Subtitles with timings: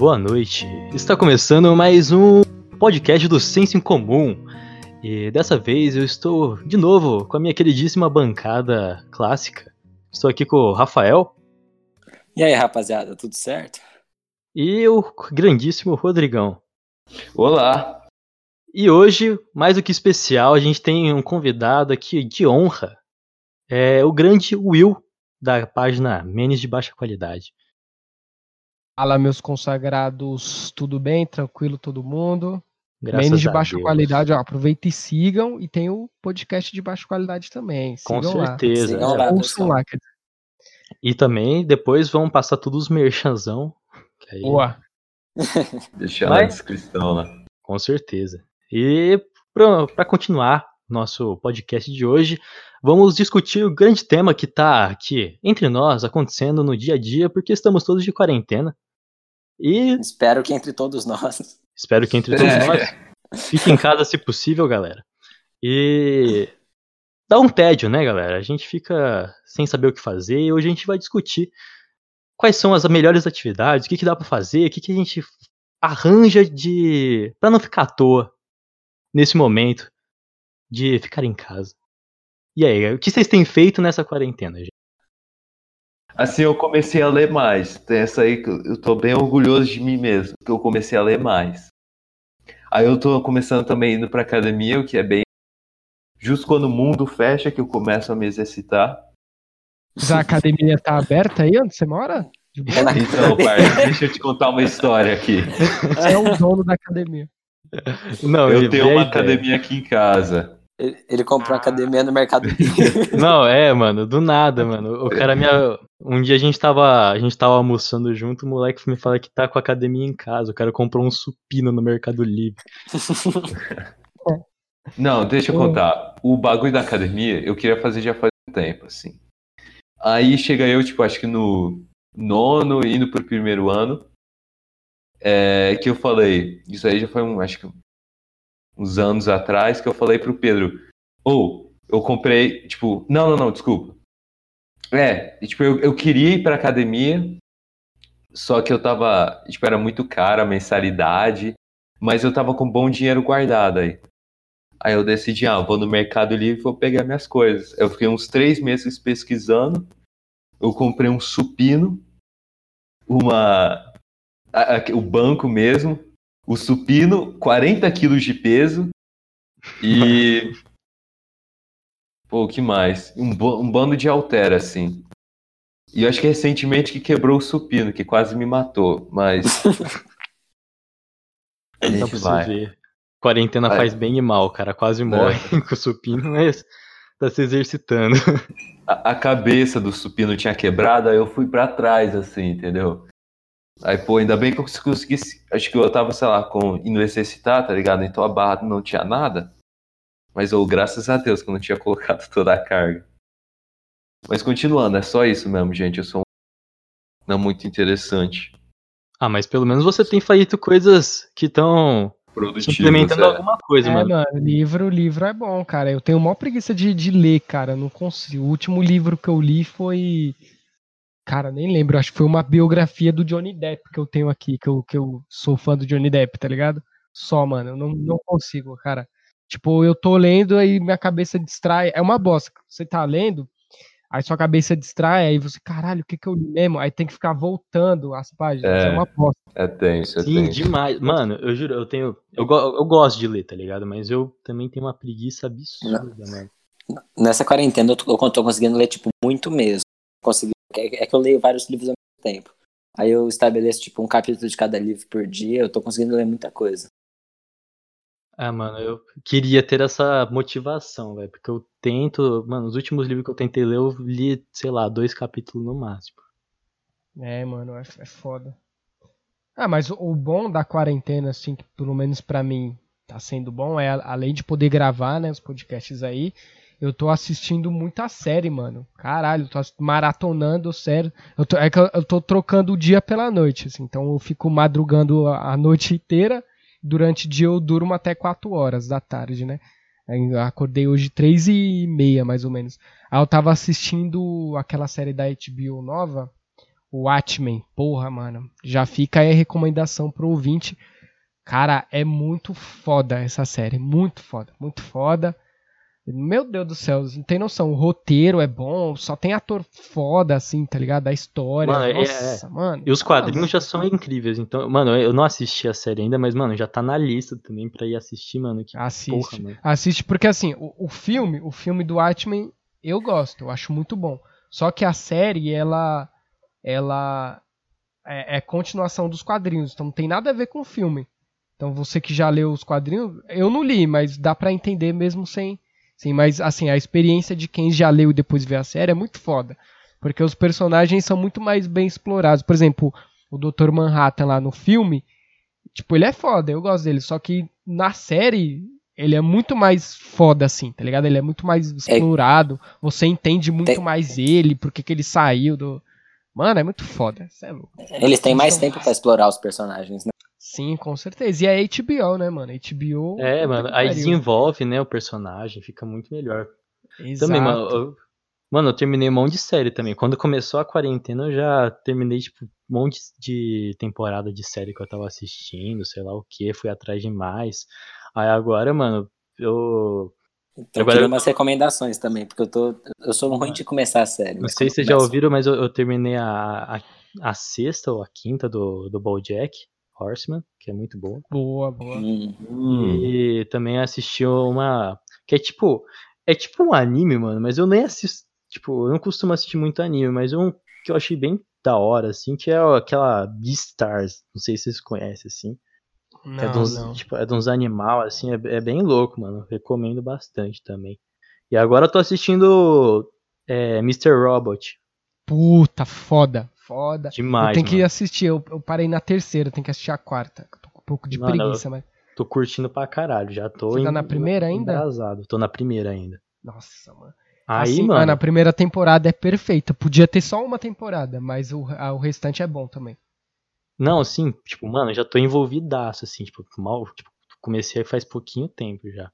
[0.00, 0.66] boa noite.
[0.94, 2.40] Está começando mais um
[2.78, 4.46] podcast do Senso em Comum.
[5.02, 9.70] E dessa vez eu estou de novo com a minha queridíssima bancada clássica.
[10.10, 11.36] Estou aqui com o Rafael.
[12.34, 13.78] E aí, rapaziada, tudo certo?
[14.54, 16.62] E o grandíssimo Rodrigão.
[17.34, 18.02] Olá.
[18.72, 22.96] E hoje, mais do que especial, a gente tem um convidado aqui de honra.
[23.68, 24.96] É o grande Will,
[25.38, 27.52] da página Menes de Baixa Qualidade.
[29.00, 31.24] Fala, meus consagrados, tudo bem?
[31.26, 32.62] Tranquilo todo mundo?
[33.00, 33.82] Graças Menos de a baixa Deus.
[33.82, 35.58] qualidade, ó, aproveita e sigam.
[35.58, 37.96] E tem o podcast de baixa qualidade também.
[38.04, 38.46] Com Sigam lá.
[38.48, 38.88] certeza.
[38.88, 39.16] Sigam é.
[39.16, 39.32] lá.
[39.32, 39.82] Ouçam lá.
[41.02, 43.72] E também depois vão passar todos os merchanzão.
[44.20, 44.76] que aí- Boa.
[45.96, 46.42] Deixa Vai.
[46.42, 47.24] na descrição lá.
[47.62, 48.44] Com certeza.
[48.70, 49.18] E
[49.54, 52.38] para continuar nosso podcast de hoje,
[52.82, 57.30] vamos discutir o grande tema que está aqui entre nós, acontecendo no dia a dia,
[57.30, 58.76] porque estamos todos de quarentena.
[59.60, 61.60] E Espero que entre todos nós.
[61.76, 65.04] espero que entre todos nós fique em casa se possível, galera.
[65.62, 66.48] E
[67.28, 68.38] dá um tédio, né, galera?
[68.38, 71.52] A gente fica sem saber o que fazer e hoje a gente vai discutir
[72.36, 74.94] quais são as melhores atividades, o que, que dá pra fazer, o que, que a
[74.94, 75.22] gente
[75.80, 78.32] arranja de para não ficar à toa
[79.12, 79.90] nesse momento
[80.70, 81.74] de ficar em casa.
[82.56, 84.70] E aí, o que vocês têm feito nessa quarentena, gente?
[86.14, 87.78] Assim eu comecei a ler mais.
[87.78, 91.02] Tem essa aí que eu tô bem orgulhoso de mim mesmo, que eu comecei a
[91.02, 91.68] ler mais.
[92.70, 95.22] Aí eu tô começando também indo pra academia, o que é bem.
[96.18, 99.00] Justo quando o mundo fecha que eu começo a me exercitar.
[99.96, 102.30] Mas a academia tá aberta aí onde você mora?
[102.56, 105.40] Então, pai, deixa eu te contar uma história aqui.
[105.42, 107.28] Você é o dono da academia.
[108.22, 109.08] Não, Eu tenho uma ideia.
[109.08, 110.59] academia aqui em casa.
[110.80, 113.14] Ele, ele comprou a academia no Mercado Livre.
[113.16, 115.04] Não, é, mano, do nada, mano.
[115.04, 115.44] O cara me.
[116.02, 117.10] Um dia a gente tava.
[117.10, 120.14] A gente tava almoçando junto, o moleque me fala que tá com a academia em
[120.16, 120.50] casa.
[120.52, 122.62] O cara comprou um supino no Mercado Livre.
[124.96, 125.66] Não, deixa eu Hum.
[125.68, 126.16] contar.
[126.22, 129.20] O bagulho da academia eu queria fazer já faz um tempo, assim.
[130.00, 131.84] Aí chega eu, tipo, acho que no
[132.16, 134.04] nono, indo pro primeiro ano,
[135.20, 137.68] é, que eu falei, isso aí já foi um, acho que
[138.80, 140.80] uns anos atrás, que eu falei pro Pedro,
[141.22, 143.94] ou, eu comprei, tipo, não, não, não, desculpa.
[144.90, 147.36] É, e, tipo, eu, eu queria ir pra academia,
[148.32, 151.54] só que eu tava, tipo, era muito cara a mensalidade,
[152.00, 154.00] mas eu tava com bom dinheiro guardado aí.
[154.82, 157.76] Aí eu decidi, ah, vou no Mercado Livre e vou pegar minhas coisas.
[157.78, 159.86] Eu fiquei uns três meses pesquisando.
[160.58, 162.02] Eu comprei um supino,
[163.06, 163.74] uma.
[164.52, 165.98] a- a- o banco mesmo,
[166.50, 168.88] o supino, 40 quilos de peso
[169.80, 170.52] e.
[172.28, 173.14] Pô, o que mais?
[173.16, 175.04] Um, um bando de altera, assim.
[175.94, 179.62] E eu acho que recentemente que quebrou o supino, que quase me matou, mas.
[181.80, 182.44] A gente vai.
[182.44, 182.78] ver.
[183.20, 183.78] Quarentena Vai.
[183.78, 184.74] faz bem e mal, cara.
[184.74, 186.64] Quase morre com o supino, mas
[187.18, 188.16] tá se exercitando.
[188.86, 193.06] a, a cabeça do supino tinha quebrado, aí eu fui pra trás, assim, entendeu?
[193.82, 195.16] Aí, pô, ainda bem que eu consegui.
[195.52, 198.04] Acho que eu tava, sei lá, com, indo exercitar, tá ligado?
[198.04, 199.52] Então a barra não tinha nada.
[200.34, 203.06] Mas eu, graças a Deus, que eu não tinha colocado toda a carga.
[204.28, 205.98] Mas continuando, é só isso mesmo, gente.
[205.98, 206.24] Eu sou um.
[207.26, 208.52] Não muito interessante.
[209.18, 212.12] Ah, mas pelo menos você tem feito coisas que estão
[212.68, 214.08] implementando alguma coisa, É, mano.
[214.08, 215.90] mano, livro, livro é bom, cara.
[215.90, 217.76] Eu tenho maior preguiça de, de ler, cara.
[217.76, 218.44] Não consigo.
[218.44, 220.34] O último livro que eu li foi.
[221.24, 221.98] Cara, nem lembro.
[221.98, 224.96] Acho que foi uma biografia do Johnny Depp que eu tenho aqui, que eu, que
[224.96, 226.82] eu sou fã do Johnny Depp, tá ligado?
[227.12, 227.70] Só, mano.
[227.70, 229.06] Eu não, não consigo, cara.
[229.48, 231.90] Tipo, eu tô lendo aí minha cabeça distrai.
[231.94, 232.50] É uma bosta.
[232.68, 233.48] Você tá lendo,
[234.08, 236.78] aí sua cabeça distrai, aí você, caralho, o que que eu li mesmo?
[236.78, 238.84] Aí tem que ficar voltando as páginas.
[238.84, 238.90] É, É.
[238.90, 239.40] uma bosta.
[239.56, 240.52] É tenso, é Sim, tenso.
[240.52, 241.00] demais.
[241.00, 242.16] Mano, eu juro, eu tenho.
[242.32, 243.84] Eu, eu gosto de ler, tá ligado?
[243.84, 246.48] Mas eu também tenho uma preguiça absurda, mano.
[247.18, 249.82] Nessa quarentena eu tô, eu tô conseguindo ler, tipo, muito mesmo.
[250.22, 252.54] Consegui, é, é que eu leio vários livros ao mesmo tempo.
[252.98, 256.26] Aí eu estabeleço, tipo, um capítulo de cada livro por dia, eu tô conseguindo ler
[256.26, 256.88] muita coisa.
[258.36, 261.30] Ah, mano, eu queria ter essa motivação, velho.
[261.30, 262.44] Porque eu tento.
[262.48, 265.74] Mano, os últimos livros que eu tentei ler, eu li, sei lá, dois capítulos no
[265.74, 266.20] máximo.
[267.20, 268.56] É, mano, é, é foda.
[269.56, 272.76] Ah, mas o, o bom da quarentena, assim, que pelo menos pra mim
[273.06, 276.32] tá sendo bom, é a- além de poder gravar, né, os podcasts aí,
[276.80, 278.86] eu tô assistindo muita série, mano.
[278.96, 281.12] Caralho, tô maratonando série.
[281.36, 284.18] Eu tô, é que eu, eu tô trocando o dia pela noite, assim, então eu
[284.18, 286.42] fico madrugando a, a noite inteira.
[286.82, 289.60] Durante o dia eu durmo até 4 horas da tarde, né?
[290.08, 292.78] Eu acordei hoje três e meia, mais ou menos.
[293.10, 296.30] Aí eu tava assistindo aquela série da HBO nova,
[296.90, 297.62] o Watchmen.
[297.76, 298.50] Porra, mano.
[298.64, 300.76] Já fica aí a recomendação pro ouvinte.
[301.44, 303.78] Cara, é muito foda essa série.
[303.78, 304.52] Muito foda.
[304.58, 305.36] Muito foda.
[306.06, 307.70] Meu Deus do céu, não tem noção.
[307.70, 311.06] O roteiro é bom, só tem ator foda, assim, tá ligado?
[311.06, 311.72] A história.
[311.72, 312.50] Mano, é- Nossa, é.
[312.50, 312.82] mano.
[312.86, 313.52] E os quadrinhos Nossa.
[313.52, 314.38] já são incríveis.
[314.38, 317.68] Então, mano, eu não assisti a série ainda, mas, mano, já tá na lista também
[317.68, 318.64] pra ir assistir, mano.
[318.64, 319.10] Que Assiste.
[319.10, 319.58] porra, mano.
[319.62, 322.50] Assiste, porque assim, o, o filme, o filme do Watchmen,
[322.82, 324.18] eu gosto, eu acho muito bom.
[324.50, 326.08] Só que a série, ela.
[326.64, 327.40] Ela.
[328.06, 331.06] É, é continuação dos quadrinhos, então não tem nada a ver com o filme.
[331.56, 335.26] Então você que já leu os quadrinhos, eu não li, mas dá pra entender mesmo
[335.26, 335.58] sem.
[336.00, 338.94] Sim, mas assim, a experiência de quem já leu e depois vê a série é
[338.94, 339.54] muito foda.
[340.00, 342.42] Porque os personagens são muito mais bem explorados.
[342.42, 342.90] Por exemplo,
[343.30, 343.70] o Dr.
[343.70, 345.04] Manhattan lá no filme,
[345.74, 347.02] tipo, ele é foda, eu gosto dele.
[347.02, 348.62] Só que na série,
[348.96, 351.04] ele é muito mais foda, assim, tá ligado?
[351.04, 352.58] Ele é muito mais explorado.
[352.80, 355.82] Você entende muito Tem- mais ele, porque que ele saiu do.
[356.34, 357.28] Mano, é muito foda.
[357.42, 357.72] É louco.
[357.90, 360.10] Eles têm mais tempo pra explorar os personagens, né?
[360.50, 361.44] Sim, com certeza.
[361.44, 362.52] E é HBO, né, mano?
[362.52, 363.20] HBO.
[363.20, 363.94] É, mano, aí pariu.
[363.94, 366.48] desenvolve, né, o personagem, fica muito melhor.
[366.98, 367.28] Exato.
[367.28, 367.96] Também, mano, eu,
[368.50, 369.94] mano, eu terminei um monte de série também.
[369.94, 374.82] Quando começou a quarentena, eu já terminei, tipo, um monte de temporada de série que
[374.82, 377.66] eu tava assistindo, sei lá o que, fui atrás de mais.
[378.12, 379.08] Aí agora, mano,
[379.38, 380.12] eu.
[380.58, 382.74] Então Agora umas recomendações também, porque eu tô.
[382.98, 384.34] Eu sou ruim de começar a série.
[384.34, 386.82] Não mas sei se vocês já ouviram, mas eu, eu terminei a, a,
[387.22, 389.56] a sexta ou a quinta do, do Bojack
[390.00, 391.20] Horseman, que é muito boa.
[391.30, 391.96] Boa, boa.
[391.98, 393.04] Hum.
[393.04, 394.98] E também assisti uma.
[395.26, 395.84] Que é tipo.
[396.26, 398.26] É tipo um anime, mano, mas eu nem assisto.
[398.48, 400.50] Tipo, eu não costumo assistir muito anime, mas um
[400.84, 404.22] que eu achei bem da hora, assim, que é aquela Beastars.
[404.34, 405.58] Não sei se vocês conhecem, assim.
[406.38, 406.92] é de Não, uns, não.
[406.92, 409.46] tipo, é de uns animal, assim, é, é bem louco, mano.
[409.50, 410.98] Recomendo bastante também.
[411.50, 413.08] E agora eu tô assistindo
[413.48, 414.10] é, Mr.
[414.12, 414.78] Robot.
[415.26, 416.48] Puta, foda.
[416.70, 417.08] Foda.
[417.10, 417.86] Demais, eu tenho que mano.
[417.86, 420.48] assistir, eu, eu parei na terceira, tenho que assistir a quarta.
[420.62, 421.82] Tô com um pouco de Mano, preguiça, mas.
[422.14, 423.32] Tô curtindo pra caralho.
[423.32, 423.70] Já tô.
[423.70, 424.72] Você tá em- na primeira ainda?
[424.72, 425.26] embrasado.
[425.26, 426.20] Tô na primeira ainda.
[426.44, 427.12] Nossa, mano.
[427.46, 428.12] Aí, Assim, mano.
[428.12, 429.74] a primeira temporada é perfeita.
[429.74, 432.96] Podia ter só uma temporada, mas o, a- o restante é bom também.
[433.76, 438.46] Não, assim, tipo, mano, eu já tô envolvidaço, assim, tipo, mal, tipo, comecei faz pouquinho
[438.46, 439.10] tempo já.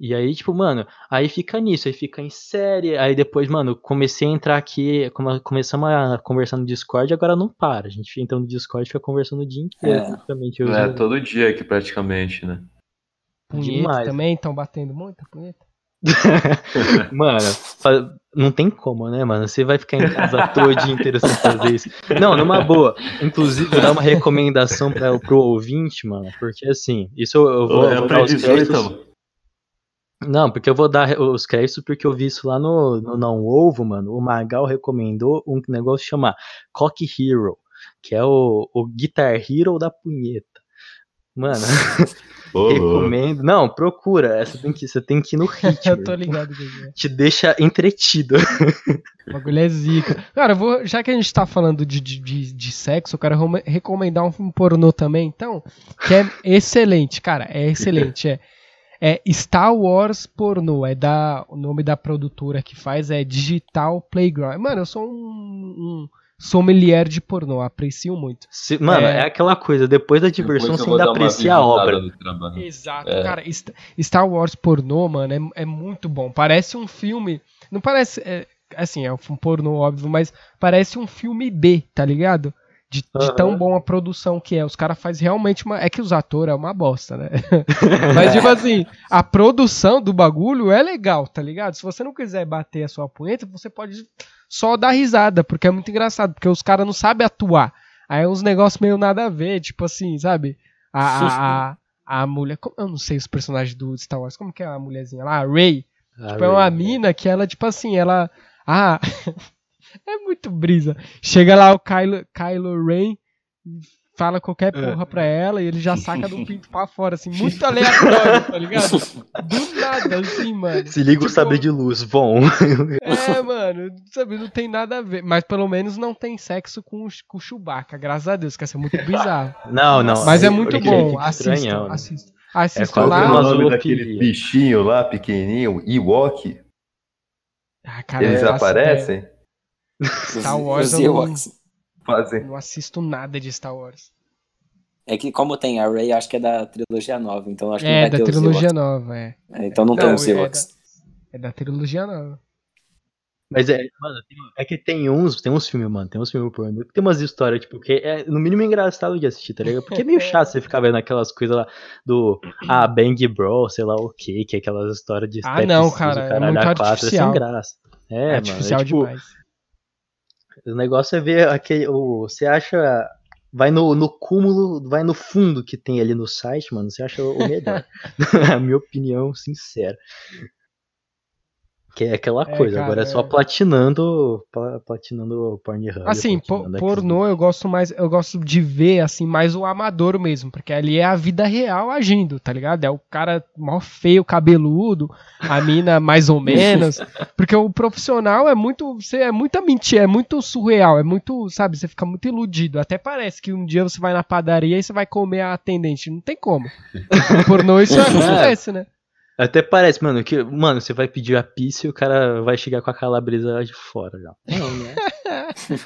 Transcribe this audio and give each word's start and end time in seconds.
E 0.00 0.12
aí, 0.12 0.34
tipo, 0.34 0.52
mano, 0.52 0.84
aí 1.08 1.28
fica 1.28 1.60
nisso, 1.60 1.86
aí 1.88 1.94
fica 1.94 2.20
em 2.20 2.28
série, 2.28 2.96
aí 2.98 3.14
depois, 3.14 3.48
mano, 3.48 3.76
comecei 3.76 4.26
a 4.26 4.30
entrar 4.32 4.56
aqui, 4.56 5.08
come- 5.10 5.38
começamos 5.40 5.88
a 5.88 6.18
conversar 6.18 6.56
no 6.56 6.66
Discord, 6.66 7.14
agora 7.14 7.36
não 7.36 7.48
para. 7.48 7.86
A 7.86 7.90
gente 7.90 8.20
entra 8.20 8.38
no 8.38 8.46
Discord 8.46 8.84
e 8.84 8.88
fica 8.88 9.00
conversando 9.00 9.42
o 9.42 9.48
dia 9.48 9.62
inteiro, 9.62 10.00
É. 10.00 10.04
praticamente. 10.06 10.62
É, 10.62 10.64
uso- 10.64 10.94
todo 10.96 11.20
dia 11.20 11.48
aqui 11.48 11.62
praticamente, 11.62 12.44
né? 12.44 12.60
Punheta 13.50 13.70
Demais. 13.72 14.08
também, 14.08 14.34
estão 14.34 14.52
batendo 14.54 14.92
muita 14.92 15.22
punheta. 15.30 15.64
Mano, 17.12 17.38
não 18.34 18.50
tem 18.52 18.68
como, 18.68 19.08
né, 19.10 19.24
mano? 19.24 19.46
Você 19.48 19.64
vai 19.64 19.78
ficar 19.78 19.98
em 19.98 20.12
casa 20.12 20.48
todo 20.48 20.74
dia 20.74 20.92
inteiro 20.92 21.18
sem 21.20 21.30
fazer 21.30 21.74
isso. 21.74 21.88
Não, 22.20 22.36
numa 22.36 22.60
boa. 22.62 22.94
Inclusive, 23.22 23.80
dar 23.80 23.92
uma 23.92 24.02
recomendação 24.02 24.92
pra, 24.92 25.18
pro 25.18 25.38
ouvinte, 25.38 26.06
mano, 26.06 26.30
porque 26.38 26.66
assim, 26.68 27.08
isso 27.16 27.38
eu, 27.38 27.48
eu 27.48 27.68
vou, 27.68 27.90
é 27.90 27.96
pra 28.06 28.16
dar 28.18 28.22
os 28.24 28.30
18, 28.30 28.54
créditos. 28.66 28.82
mano. 28.84 29.13
Não, 30.28 30.50
porque 30.50 30.68
eu 30.68 30.74
vou 30.74 30.88
dar 30.88 31.18
os 31.20 31.46
créditos 31.46 31.82
porque 31.84 32.06
eu 32.06 32.12
vi 32.12 32.26
isso 32.26 32.48
lá 32.48 32.58
no, 32.58 33.00
no 33.00 33.16
Não 33.16 33.44
Ovo, 33.44 33.84
mano. 33.84 34.12
O 34.14 34.20
Magal 34.20 34.66
recomendou 34.66 35.42
um 35.46 35.60
negócio 35.68 36.06
chamado 36.06 36.36
Cock 36.72 37.04
Hero, 37.04 37.56
que 38.02 38.14
é 38.14 38.24
o, 38.24 38.68
o 38.72 38.86
Guitar 38.86 39.34
Hero 39.34 39.78
da 39.78 39.90
punheta. 39.90 40.46
Mano, 41.36 41.54
louco. 42.54 42.74
recomendo. 42.74 43.42
Não, 43.42 43.68
procura. 43.68 44.46
Você 44.46 44.58
tem 44.58 44.72
que, 44.72 44.86
você 44.86 45.00
tem 45.00 45.20
que 45.20 45.34
ir 45.34 45.38
no 45.38 45.46
ritmo. 45.50 45.92
Eu 45.92 46.04
tô 46.04 46.14
ligado 46.14 46.54
que. 46.54 46.92
Te 46.92 47.08
deixa 47.08 47.56
entretido. 47.58 48.36
O 49.26 49.32
bagulho 49.32 49.58
é 49.58 49.68
zica. 49.68 50.24
Cara, 50.32 50.54
vou, 50.54 50.86
já 50.86 51.02
que 51.02 51.10
a 51.10 51.14
gente 51.14 51.32
tá 51.32 51.44
falando 51.44 51.84
de, 51.84 52.00
de, 52.00 52.20
de, 52.20 52.52
de 52.52 52.72
sexo, 52.72 53.16
eu 53.16 53.18
quero 53.18 53.36
recomendar 53.64 54.24
um 54.24 54.30
filme 54.30 54.52
pornô 54.52 54.92
também, 54.92 55.26
então, 55.26 55.62
que 56.06 56.14
é 56.14 56.30
excelente, 56.44 57.20
cara, 57.20 57.48
é 57.50 57.68
excelente. 57.68 58.28
É, 58.28 58.38
é 59.06 59.20
Star 59.32 59.74
Wars 59.74 60.26
Pornô, 60.26 60.86
é 60.86 60.94
da, 60.94 61.44
o 61.48 61.56
nome 61.56 61.82
da 61.82 61.96
produtora 61.96 62.62
que 62.62 62.74
faz 62.74 63.10
é 63.10 63.22
Digital 63.22 64.00
Playground. 64.00 64.58
Mano, 64.58 64.80
eu 64.80 64.86
sou 64.86 65.04
um, 65.04 65.08
um 66.06 66.08
sommelier 66.38 67.06
de 67.08 67.20
pornô, 67.20 67.60
aprecio 67.60 68.16
muito. 68.16 68.46
Se- 68.50 68.78
mano, 68.82 69.06
É. 69.06 69.18
é... 69.18 69.20
aquela 69.26 69.54
coisa, 69.54 69.86
depois 69.86 70.22
da 70.22 70.28
diversão 70.30 70.70
Depois 70.76 70.80
você 70.86 70.90
ainda 70.90 71.10
aprecia 71.10 71.54
a 71.54 71.60
obra. 71.60 72.00
Exato, 72.56 73.10
É. 73.10 73.22
cara, 73.22 73.42
St- 73.52 73.72
Star 74.00 74.28
Wars 74.28 74.54
pornô, 74.54 75.08
mano, 75.08 75.34
é, 75.54 75.62
é 75.62 75.64
muito 75.66 76.08
bom. 76.08 76.30
Parece 76.30 76.76
um 76.76 76.86
filme. 76.86 77.40
Não 77.70 77.80
parece. 77.80 78.20
é, 78.24 78.46
assim, 78.76 79.04
é 79.06 79.12
um 79.12 79.16
pornô, 79.16 79.74
óbvio, 79.74 80.08
mas 80.08 80.32
parece 80.58 80.98
um 80.98 81.06
filme 81.06 81.50
B, 81.50 81.84
tá 81.94 82.04
ligado? 82.04 82.52
De, 82.94 83.02
de 83.02 83.08
Aham. 83.26 83.34
tão 83.34 83.56
bom 83.58 83.74
a 83.74 83.80
produção 83.80 84.38
que 84.38 84.54
é. 84.56 84.64
Os 84.64 84.76
caras 84.76 84.96
fazem 84.98 85.24
realmente 85.24 85.66
uma. 85.66 85.80
É 85.80 85.90
que 85.90 86.00
os 86.00 86.12
atores 86.12 86.52
é 86.52 86.54
uma 86.54 86.72
bosta, 86.72 87.16
né? 87.16 87.28
mas, 88.14 88.32
tipo 88.32 88.46
assim, 88.46 88.86
a 89.10 89.22
produção 89.22 90.00
do 90.00 90.12
bagulho 90.12 90.70
é 90.70 90.80
legal, 90.82 91.26
tá 91.26 91.42
ligado? 91.42 91.74
Se 91.74 91.82
você 91.82 92.04
não 92.04 92.14
quiser 92.14 92.44
bater 92.44 92.84
a 92.84 92.88
sua 92.88 93.08
punheta, 93.08 93.46
você 93.46 93.68
pode 93.68 93.96
só 94.48 94.76
dar 94.76 94.90
risada, 94.92 95.42
porque 95.42 95.66
é 95.66 95.70
muito 95.72 95.90
engraçado, 95.90 96.34
porque 96.34 96.48
os 96.48 96.62
caras 96.62 96.86
não 96.86 96.92
sabem 96.92 97.26
atuar. 97.26 97.72
Aí 98.08 98.22
é 98.22 98.28
uns 98.28 98.42
negócios 98.42 98.80
meio 98.80 98.96
nada 98.96 99.24
a 99.26 99.28
ver, 99.30 99.60
tipo 99.60 99.84
assim, 99.84 100.16
sabe? 100.18 100.56
A, 100.92 101.02
a, 101.02 101.76
a, 102.06 102.22
a 102.22 102.26
mulher. 102.28 102.58
como- 102.58 102.76
Eu 102.78 102.86
não 102.86 102.96
sei 102.98 103.16
os 103.16 103.26
personagens 103.26 103.74
do 103.74 103.96
Star 103.98 104.20
Wars. 104.20 104.36
Como 104.36 104.52
que 104.52 104.62
é 104.62 104.66
a 104.66 104.78
mulherzinha 104.78 105.24
lá? 105.24 105.40
A 105.40 105.46
Ray. 105.46 105.84
Tipo, 106.16 106.44
é 106.44 106.48
uma 106.48 106.60
Ray, 106.60 106.70
mina 106.70 107.12
que 107.12 107.28
ela, 107.28 107.44
tipo 107.46 107.66
assim, 107.66 107.96
ela. 107.96 108.30
Ah. 108.64 109.00
é 110.06 110.18
muito 110.18 110.50
brisa. 110.50 110.96
Chega 111.22 111.54
lá 111.56 111.72
o 111.72 111.78
Kylo, 111.78 112.24
Kylo 112.34 112.84
Ren, 112.86 113.14
fala 114.16 114.40
qualquer 114.40 114.74
É. 114.76 114.80
porra 114.90 115.04
pra 115.06 115.24
ela 115.24 115.60
e 115.62 115.66
ele 115.66 115.80
já 115.80 115.96
saca 115.96 116.28
do 116.28 116.36
pinto 116.46 116.68
pra 116.68 116.86
fora, 116.86 117.14
assim, 117.16 117.30
muito 117.30 117.64
aleatório, 117.64 118.44
tá 118.46 118.58
ligado? 118.58 118.90
Do 119.44 119.80
nada, 119.80 120.20
assim, 120.20 120.52
mano. 120.54 120.86
Se 120.86 121.00
liga 121.02 121.18
o 121.20 121.26
Tipo, 121.26 121.28
saber 121.30 121.58
de 121.58 121.68
luz, 121.70 122.02
bom. 122.04 122.40
É, 123.02 123.42
mano, 123.42 123.90
sabe, 124.12 124.36
não 124.38 124.48
tem 124.48 124.68
nada 124.68 124.98
a 124.98 125.02
ver. 125.02 125.22
Mas 125.22 125.42
pelo 125.44 125.66
menos 125.66 125.96
não 125.96 126.14
tem 126.14 126.36
sexo 126.38 126.82
com, 126.82 127.06
o- 127.06 127.08
com 127.26 127.38
o 127.38 127.40
Chewbacca, 127.40 127.96
graças 127.96 128.28
a 128.28 128.36
Deus, 128.36 128.56
que 128.56 128.62
ia 128.62 128.66
ser 128.68 128.76
muito 128.78 128.96
bizarro. 129.04 129.54
Não, 129.70 130.02
não. 130.02 130.24
Mas 130.26 130.44
é 130.44 130.50
muito 130.50 130.70
porque 130.72 130.88
bom, 130.88 131.18
assista, 131.18 131.54
estranhão, 131.54 131.88
né? 131.88 131.94
assista. 131.94 132.32
Que 132.92 132.98
é 133.00 133.02
lá. 133.02 133.24
o 133.40 133.42
nome 133.42 133.70
daquele 133.70 134.16
bichinho 134.18 134.82
lá, 134.84 135.02
pequenininho, 135.02 135.82
Ewok? 135.86 136.60
Ah, 137.84 138.02
cara, 138.04 138.24
Eles 138.24 138.42
aparecem? 138.44 139.26
Star 140.02 140.60
Wars 140.60 140.92
Os 140.92 141.00
eu 141.00 141.14
não-. 141.14 141.34
Fazem. 142.06 142.44
Não 142.44 142.56
assisto 142.56 143.00
nada 143.00 143.40
de 143.40 143.50
Star 143.52 143.74
Wars. 143.74 144.12
É 145.06 145.18
que 145.18 145.30
como 145.30 145.56
tem 145.56 145.80
a 145.80 145.88
Ray, 145.88 146.12
acho 146.12 146.28
que 146.28 146.36
é 146.36 146.40
da 146.40 146.66
trilogia 146.66 147.18
nova, 147.18 147.50
então 147.50 147.72
acho 147.72 147.84
que 147.84 147.90
não 147.90 147.96
É, 147.98 148.00
vai 148.08 148.10
da 148.18 148.24
trilogia 148.24 148.72
nova, 148.72 149.18
é. 149.18 149.34
É, 149.52 149.66
então 149.66 149.84
não, 149.84 149.94
tem 149.96 150.06
Não, 150.06 150.14
os 150.14 150.26
é 150.26 150.30
Ewoks. 150.30 150.68
É 151.32 151.38
da 151.38 151.52
trilogia 151.52 152.06
nova. 152.06 152.40
Mas 153.50 153.68
é, 153.68 153.76
mano, 154.00 154.16
tem- 154.28 154.38
é 154.58 154.64
que 154.64 154.76
tem 154.78 155.08
uns, 155.10 155.40
tem 155.40 155.52
uns 155.52 155.68
filmes, 155.68 155.88
mano, 155.90 156.08
tem 156.08 156.20
uns 156.20 156.30
filmes 156.30 156.52
pornô, 156.52 156.84
que 156.84 156.92
tem 156.92 157.02
umas 157.02 157.20
histórias, 157.20 157.60
tipo, 157.60 157.78
que 157.78 157.92
é 157.92 158.24
no 158.24 158.40
mínimo 158.40 158.62
engraçado 158.62 159.20
de 159.20 159.26
assistir, 159.26 159.52
tá 159.54 159.62
ligado? 159.62 159.84
Porque 159.84 160.00
é 160.00 160.04
meio 160.04 160.18
chato 160.20 160.48
você 160.48 160.60
ficar 160.60 160.80
vendo 160.80 160.96
aquelas 160.96 161.30
coisas 161.30 161.54
lá 161.56 161.66
do, 162.04 162.40
ah, 162.68 162.88
Bang 162.88 163.28
Bro, 163.28 163.68
sei 163.68 163.84
lá 163.84 163.94
o 163.94 164.08
que, 164.10 164.44
que 164.46 164.56
é 164.56 164.58
aquelas 164.58 164.96
histórias 164.96 165.30
de 165.30 165.40
Ah, 165.44 165.64
não, 165.66 165.90
cara, 165.90 166.30
o 166.30 166.32
é 166.34 166.40
muito 166.40 166.58
é 166.58 166.68
artificial. 166.68 167.32
sem 167.32 167.40
graça. 167.40 167.74
É, 168.10 168.14
É 168.16 168.18
mano, 168.26 168.36
artificial 168.36 168.80
é, 168.80 168.84
tipo, 168.84 168.98
demais. 169.06 169.22
O 170.66 170.74
negócio 170.74 171.16
é 171.16 171.20
ver 171.20 171.48
aquele, 171.48 171.86
o, 171.88 172.22
você 172.22 172.46
acha, 172.46 173.06
vai 173.52 173.70
no, 173.70 173.94
no 173.94 174.08
cúmulo, 174.08 174.88
vai 174.88 175.02
no 175.02 175.14
fundo 175.14 175.64
que 175.64 175.76
tem 175.76 176.00
ali 176.00 176.14
no 176.14 176.26
site, 176.26 176.74
mano, 176.74 176.90
você 176.90 177.02
acha 177.02 177.22
o 177.22 177.38
melhor. 177.38 177.84
a 178.52 178.58
minha 178.58 178.76
opinião 178.76 179.34
sincera. 179.34 179.96
Que 181.94 182.04
é 182.04 182.14
aquela 182.14 182.42
É, 182.42 182.56
coisa, 182.56 182.74
cara, 182.74 182.86
agora 182.86 183.02
é 183.02 183.06
só 183.06 183.20
é. 183.20 183.22
platinando, 183.22 184.44
pla- 184.50 184.80
platinando 184.80 185.54
o 185.54 185.58
Pornhub. 185.58 186.02
Assim, 186.06 186.40
pornô 186.78 187.24
eu 187.26 187.36
gosto 187.36 187.68
mais, 187.68 187.92
eu 187.92 188.08
gosto 188.10 188.38
de 188.40 188.60
ver 188.60 189.00
assim 189.00 189.24
mais 189.24 189.54
o 189.54 189.64
amador 189.64 190.18
mesmo, 190.18 190.50
porque 190.50 190.72
ali 190.72 190.98
é 190.98 191.04
a 191.04 191.14
vida 191.14 191.46
real 191.46 191.90
agindo, 191.90 192.40
tá 192.40 192.52
ligado? 192.52 192.82
É 192.84 192.90
o 192.90 192.98
cara 193.10 193.44
mó 193.56 193.78
feio, 193.78 194.24
cabeludo, 194.24 195.08
a 195.38 195.60
mina 195.60 196.00
mais 196.00 196.28
ou 196.28 196.40
menos, 196.40 197.00
porque 197.36 197.54
o 197.54 197.70
profissional 197.70 198.48
é 198.48 198.54
muito, 198.56 198.94
você 199.00 199.18
é 199.18 199.30
muita 199.32 199.60
mentira, 199.60 200.02
é 200.02 200.06
muito 200.08 200.42
surreal, 200.42 200.98
é 200.98 201.04
muito, 201.04 201.48
sabe, 201.48 201.76
você 201.76 201.86
fica 201.86 202.04
muito 202.04 202.26
iludido. 202.26 202.80
Até 202.80 202.98
parece 202.98 203.40
que 203.40 203.52
um 203.52 203.64
dia 203.64 203.84
você 203.84 204.00
vai 204.00 204.12
na 204.12 204.24
padaria 204.24 204.78
e 204.78 204.82
você 204.82 204.92
vai 204.92 205.06
comer 205.06 205.42
a 205.42 205.54
atendente, 205.54 206.10
não 206.10 206.20
tem 206.20 206.36
como. 206.36 206.66
Pornô 207.46 207.80
isso 207.80 208.00
acontece, 208.00 208.72
né? 208.72 208.86
Até 209.36 209.62
parece, 209.62 210.02
mano, 210.02 210.22
que, 210.22 210.42
mano, 210.44 210.80
você 210.80 210.92
vai 210.92 211.08
pedir 211.08 211.36
a 211.36 211.42
pizza 211.42 211.86
e 211.86 211.90
o 211.90 211.92
cara 211.92 212.40
vai 212.42 212.56
chegar 212.56 212.80
com 212.82 212.90
a 212.90 212.94
calabresa 212.94 213.52
lá 213.52 213.64
de 213.64 213.72
fora 213.74 214.16
já. 214.20 214.32
Não, 214.58 214.70
né? 214.76 214.94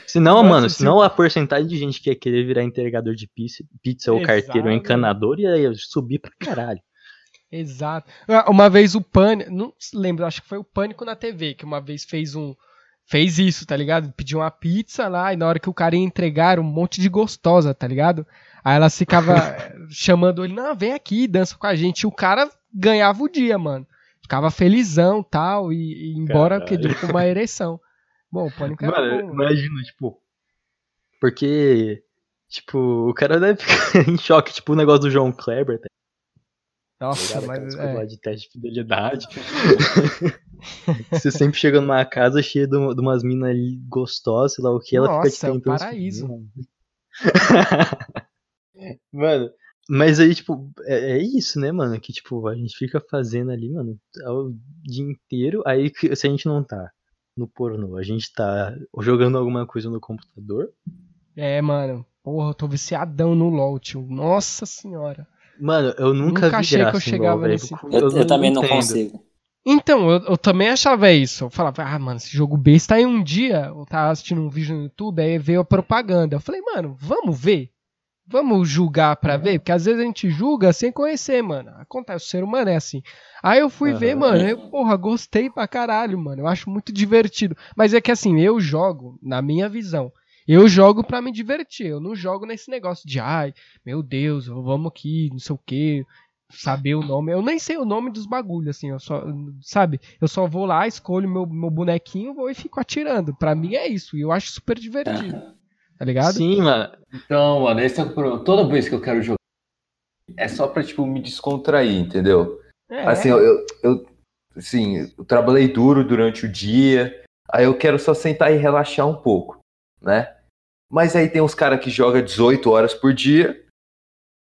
Senão, 0.06 0.36
Nossa, 0.42 0.48
mano, 0.48 0.68
se- 0.70 0.76
senão 0.76 1.00
a 1.00 1.08
porcentagem 1.08 1.66
de 1.66 1.76
gente 1.78 2.00
que 2.00 2.10
ia 2.10 2.16
querer 2.16 2.44
virar 2.46 2.62
entregador 2.62 3.14
de 3.14 3.26
pizza, 3.26 3.64
pizza 3.82 4.12
ou 4.12 4.20
carteiro 4.22 4.66
ou 4.68 4.72
encanador 4.72 5.38
ia 5.40 5.72
subir 5.74 6.18
pra 6.18 6.30
caralho. 6.38 6.80
Exato. 7.50 8.10
Ah, 8.28 8.50
Uma 8.50 8.68
vez 8.68 8.94
o 8.94 9.00
Pânico, 9.00 9.50
não 9.50 9.72
se 9.78 9.96
lembro, 9.96 10.26
acho 10.26 10.42
que 10.42 10.48
foi 10.48 10.58
o 10.58 10.64
Pânico 10.64 11.04
na 11.04 11.16
TV, 11.16 11.54
que 11.54 11.64
uma 11.64 11.80
vez 11.80 12.04
fez 12.04 12.34
um. 12.34 12.54
Fez 13.06 13.38
isso, 13.38 13.64
tá 13.66 13.74
ligado? 13.74 14.12
Pediu 14.12 14.40
uma 14.40 14.50
pizza 14.50 15.08
lá 15.08 15.32
e 15.32 15.36
na 15.36 15.46
hora 15.46 15.58
que 15.58 15.70
o 15.70 15.74
cara 15.74 15.96
ia 15.96 16.02
entregar 16.02 16.52
era 16.52 16.60
um 16.60 16.64
monte 16.64 17.00
de 17.00 17.08
gostosa, 17.08 17.72
tá 17.74 17.86
ligado? 17.88 18.26
Aí 18.62 18.76
ela 18.76 18.90
ficava 18.90 19.32
eh, 19.56 19.72
chamando 19.88 20.44
ele, 20.44 20.52
não, 20.52 20.76
vem 20.76 20.92
aqui, 20.92 21.26
dança 21.26 21.56
com 21.56 21.66
a 21.66 21.74
gente. 21.74 22.02
E 22.02 22.06
o 22.06 22.12
cara 22.12 22.50
ganhava 22.72 23.22
o 23.22 23.28
dia, 23.28 23.58
mano. 23.58 23.86
Ficava 24.22 24.50
felizão 24.50 25.22
tal, 25.22 25.72
e, 25.72 25.76
e 26.12 26.18
embora 26.18 26.60
Caralho. 26.60 26.78
porque, 26.80 26.94
com 27.00 27.06
uma 27.12 27.26
ereção. 27.26 27.80
Bom, 28.30 28.46
o 28.46 28.50
Pânico 28.52 28.84
era 28.84 29.00
Mano, 29.00 29.26
bom. 29.28 29.32
imagina, 29.34 29.82
tipo. 29.82 30.20
Porque, 31.20 32.02
tipo, 32.48 32.78
o 32.78 33.14
cara 33.14 33.40
deve 33.40 33.60
ficar 33.62 34.06
em 34.08 34.18
choque, 34.18 34.52
tipo 34.52 34.72
o 34.72 34.76
negócio 34.76 35.00
do 35.02 35.10
João 35.10 35.32
Kleber, 35.32 35.80
tá 35.80 35.88
Nossa, 37.00 37.40
ligado? 37.40 37.46
mas 37.46 37.74
é. 37.76 38.06
de 38.06 38.20
teste 38.20 38.46
de 38.48 38.52
fidelidade. 38.52 39.26
Você 41.10 41.30
sempre 41.30 41.58
chega 41.58 41.80
numa 41.80 42.04
casa 42.04 42.42
cheia 42.42 42.66
de, 42.66 42.76
um- 42.76 42.94
de 42.94 43.00
umas 43.00 43.22
minas 43.22 43.50
ali 43.50 43.76
gostosas, 43.88 44.54
sei 44.54 44.64
lá 44.64 44.70
o 44.72 44.80
que, 44.80 44.96
ela 44.96 45.06
Nossa, 45.08 45.30
fica 45.30 45.40
te 45.40 45.46
é 45.46 45.50
um 45.52 45.60
tentando. 45.60 45.78
paraíso. 45.78 46.28
mano, 49.12 49.50
mas 49.88 50.20
aí, 50.20 50.34
tipo, 50.34 50.70
é, 50.84 51.12
é 51.12 51.18
isso, 51.22 51.58
né, 51.58 51.72
mano? 51.72 51.98
Que, 52.00 52.12
tipo, 52.12 52.46
a 52.46 52.54
gente 52.54 52.76
fica 52.76 53.00
fazendo 53.10 53.50
ali, 53.50 53.70
mano, 53.72 53.96
o 54.26 54.54
dia 54.84 55.04
inteiro. 55.04 55.62
Aí, 55.66 55.90
que- 55.90 56.14
se 56.14 56.26
a 56.26 56.30
gente 56.30 56.46
não 56.46 56.62
tá 56.62 56.90
no 57.36 57.48
pornô, 57.48 57.96
a 57.96 58.02
gente 58.02 58.32
tá 58.32 58.74
jogando 59.00 59.38
alguma 59.38 59.66
coisa 59.66 59.88
no 59.88 60.00
computador. 60.00 60.68
É, 61.36 61.60
mano. 61.62 62.04
Porra, 62.22 62.50
eu 62.50 62.54
tô 62.54 62.66
viciadão 62.68 63.34
no 63.34 63.48
LOL, 63.48 63.78
tio. 63.78 64.02
Nossa 64.08 64.66
senhora. 64.66 65.26
Mano, 65.60 65.94
eu 65.98 66.12
nunca, 66.12 66.46
Nunca 66.46 66.50
vi 66.50 66.56
achei 66.56 66.78
que 66.78 66.82
eu 66.84 66.90
graça 66.90 67.00
chegava 67.00 67.40
LoL, 67.40 67.48
nesse- 67.48 67.74
Eu, 67.90 68.10
eu 68.18 68.26
também 68.26 68.52
não 68.52 68.62
entendo. 68.62 68.76
consigo. 68.76 69.24
Então, 69.66 70.10
eu, 70.10 70.20
eu 70.24 70.36
também 70.38 70.68
achava 70.68 71.10
isso. 71.10 71.44
Eu 71.44 71.50
falava, 71.50 71.82
ah, 71.82 71.98
mano, 71.98 72.16
esse 72.16 72.30
jogo 72.30 72.56
besta. 72.56 72.94
Aí 72.94 73.04
um 73.06 73.22
dia 73.22 73.66
eu 73.66 73.84
tava 73.86 74.10
assistindo 74.10 74.40
um 74.40 74.48
vídeo 74.48 74.74
no 74.76 74.82
YouTube, 74.84 75.20
aí 75.22 75.38
veio 75.38 75.60
a 75.60 75.64
propaganda. 75.64 76.36
Eu 76.36 76.40
falei, 76.40 76.60
mano, 76.62 76.96
vamos 76.98 77.38
ver? 77.38 77.70
Vamos 78.30 78.68
julgar 78.68 79.16
pra 79.16 79.36
ver? 79.38 79.58
Porque 79.58 79.72
às 79.72 79.86
vezes 79.86 80.00
a 80.00 80.04
gente 80.04 80.28
julga 80.28 80.72
sem 80.72 80.92
conhecer, 80.92 81.42
mano. 81.42 81.70
Acontece, 81.78 82.26
o 82.26 82.28
ser 82.28 82.44
humano 82.44 82.68
é 82.68 82.76
assim. 82.76 83.02
Aí 83.42 83.60
eu 83.60 83.70
fui 83.70 83.94
ver, 83.94 84.12
Aham. 84.12 84.20
mano, 84.20 84.44
eu, 84.44 84.58
porra, 84.70 84.96
gostei 84.96 85.48
pra 85.48 85.66
caralho, 85.66 86.18
mano. 86.18 86.42
Eu 86.42 86.46
acho 86.46 86.68
muito 86.68 86.92
divertido. 86.92 87.56
Mas 87.74 87.94
é 87.94 88.00
que 88.00 88.12
assim, 88.12 88.38
eu 88.40 88.60
jogo, 88.60 89.18
na 89.22 89.40
minha 89.40 89.68
visão, 89.68 90.12
eu 90.46 90.68
jogo 90.68 91.02
pra 91.02 91.22
me 91.22 91.32
divertir. 91.32 91.86
Eu 91.86 92.00
não 92.00 92.14
jogo 92.14 92.44
nesse 92.44 92.70
negócio 92.70 93.08
de, 93.08 93.18
ai, 93.18 93.54
meu 93.84 94.02
Deus, 94.02 94.46
vamos 94.46 94.88
aqui, 94.88 95.30
não 95.32 95.38
sei 95.38 95.54
o 95.54 95.60
quê 95.64 96.04
saber 96.50 96.94
o 96.94 97.02
nome. 97.02 97.32
Eu 97.32 97.42
nem 97.42 97.58
sei 97.58 97.76
o 97.76 97.84
nome 97.84 98.10
dos 98.10 98.26
bagulhos, 98.26 98.76
assim, 98.76 98.88
eu 98.90 98.98
só, 98.98 99.22
sabe? 99.60 100.00
Eu 100.20 100.28
só 100.28 100.46
vou 100.46 100.64
lá, 100.64 100.86
escolho 100.86 101.28
meu, 101.28 101.46
meu 101.46 101.70
bonequinho, 101.70 102.34
vou 102.34 102.50
e 102.50 102.54
fico 102.54 102.80
atirando. 102.80 103.34
Pra 103.34 103.54
mim 103.54 103.74
é 103.74 103.86
isso, 103.86 104.16
e 104.16 104.20
eu 104.22 104.32
acho 104.32 104.50
super 104.50 104.78
divertido. 104.78 105.42
Tá 105.98 106.04
ligado? 106.04 106.34
Sim, 106.34 106.62
mano. 106.62 106.92
Então, 107.12 107.60
mano, 107.62 107.80
esse 107.80 108.00
é 108.00 108.04
o 108.04 108.10
problema. 108.12 108.44
Toda 108.44 108.68
vez 108.68 108.88
que 108.88 108.94
eu 108.94 109.00
quero 109.00 109.22
jogar, 109.22 109.36
é 110.36 110.46
só 110.46 110.68
pra, 110.68 110.82
tipo, 110.82 111.04
me 111.06 111.20
descontrair, 111.20 111.98
entendeu? 112.00 112.60
É, 112.90 113.06
Assim, 113.06 113.28
eu, 113.28 113.38
eu, 113.38 113.66
eu- 113.82 114.06
assim, 114.56 115.10
eu 115.18 115.24
trabalhei 115.24 115.68
duro 115.68 116.06
durante 116.06 116.46
o 116.46 116.52
dia, 116.52 117.22
aí 117.50 117.64
eu 117.64 117.76
quero 117.76 117.98
só 117.98 118.14
sentar 118.14 118.52
e 118.52 118.56
relaxar 118.56 119.06
um 119.06 119.16
pouco, 119.16 119.58
né? 120.00 120.34
Mas 120.90 121.14
aí 121.16 121.28
tem 121.28 121.42
uns 121.42 121.54
caras 121.54 121.80
que 121.80 121.90
jogam 121.90 122.22
18 122.22 122.70
horas 122.70 122.94
por 122.94 123.12
dia, 123.12 123.62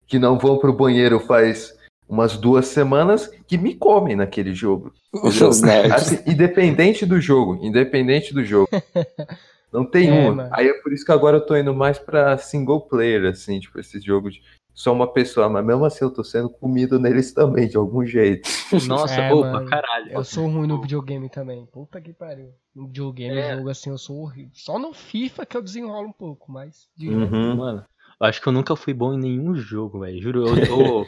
que 0.07 0.19
não 0.19 0.39
vão 0.39 0.59
pro 0.59 0.73
banheiro 0.73 1.19
faz 1.21 1.77
umas 2.09 2.37
duas 2.37 2.67
semanas, 2.67 3.29
que 3.47 3.57
me 3.57 3.75
comem 3.75 4.17
naquele 4.17 4.53
jogo. 4.55 4.93
Os 5.13 5.61
nerds. 5.63 5.93
Assim, 5.93 6.19
independente 6.31 7.07
do 7.07 7.21
jogo, 7.21 7.65
independente 7.65 8.35
do 8.35 8.45
jogo. 8.45 8.69
Não 9.73 9.85
tem 9.85 10.09
É, 10.09 10.12
uma. 10.12 10.35
mano. 10.35 10.50
Aí 10.53 10.69
é 10.69 10.75
por 10.83 10.93
isso 10.93 11.05
que 11.05 11.12
agora 11.12 11.37
eu 11.37 11.47
tô 11.47 11.57
indo 11.57 11.75
mais 11.75 11.99
pra 11.99 12.37
single 12.39 12.81
player, 12.81 13.25
assim, 13.31 13.61
tipo, 13.61 13.79
esses 13.79 14.03
jogos 14.03 14.35
de 14.35 14.43
só 14.75 14.93
uma 14.93 15.12
pessoa, 15.12 15.49
mas 15.49 15.65
mesmo 15.65 15.85
assim 15.85 16.05
eu 16.05 16.11
tô 16.12 16.25
sendo 16.25 16.49
comido 16.49 16.99
neles 16.99 17.33
também, 17.33 17.69
de 17.69 17.77
algum 17.77 18.05
jeito. 18.05 18.49
Nossa, 18.89 19.21
É, 19.21 19.33
opa, 19.33 19.53
mano. 19.53 19.67
caralho. 19.69 20.11
Eu 20.12 20.25
sou 20.25 20.49
ruim 20.49 20.67
no 20.67 20.81
videogame 20.81 21.29
também. 21.29 21.67
Puta 21.67 22.00
que 22.00 22.12
pariu. 22.12 22.50
No 22.75 22.87
videogame, 22.87 23.37
É. 23.37 23.57
jogo 23.57 23.69
assim, 23.69 23.91
eu 23.91 23.99
sou 23.99 24.21
horrível. 24.23 24.50
Só 24.55 24.79
no 24.79 24.93
FIFA 24.95 25.45
que 25.45 25.57
eu 25.57 25.62
desenrolo 25.62 26.09
um 26.09 26.12
pouco, 26.12 26.50
mas. 26.50 26.89
Uhum. 26.99 27.57
Mano, 27.57 27.85
eu 28.21 28.27
acho 28.27 28.41
que 28.41 28.47
eu 28.49 28.53
nunca 28.53 28.75
fui 28.75 28.95
bom 28.95 29.12
em 29.15 29.19
nenhum 29.19 29.55
jogo, 29.55 30.00
velho. 30.00 30.21
Juro, 30.23 30.49
eu, 30.49 30.55
eu- 30.65 31.07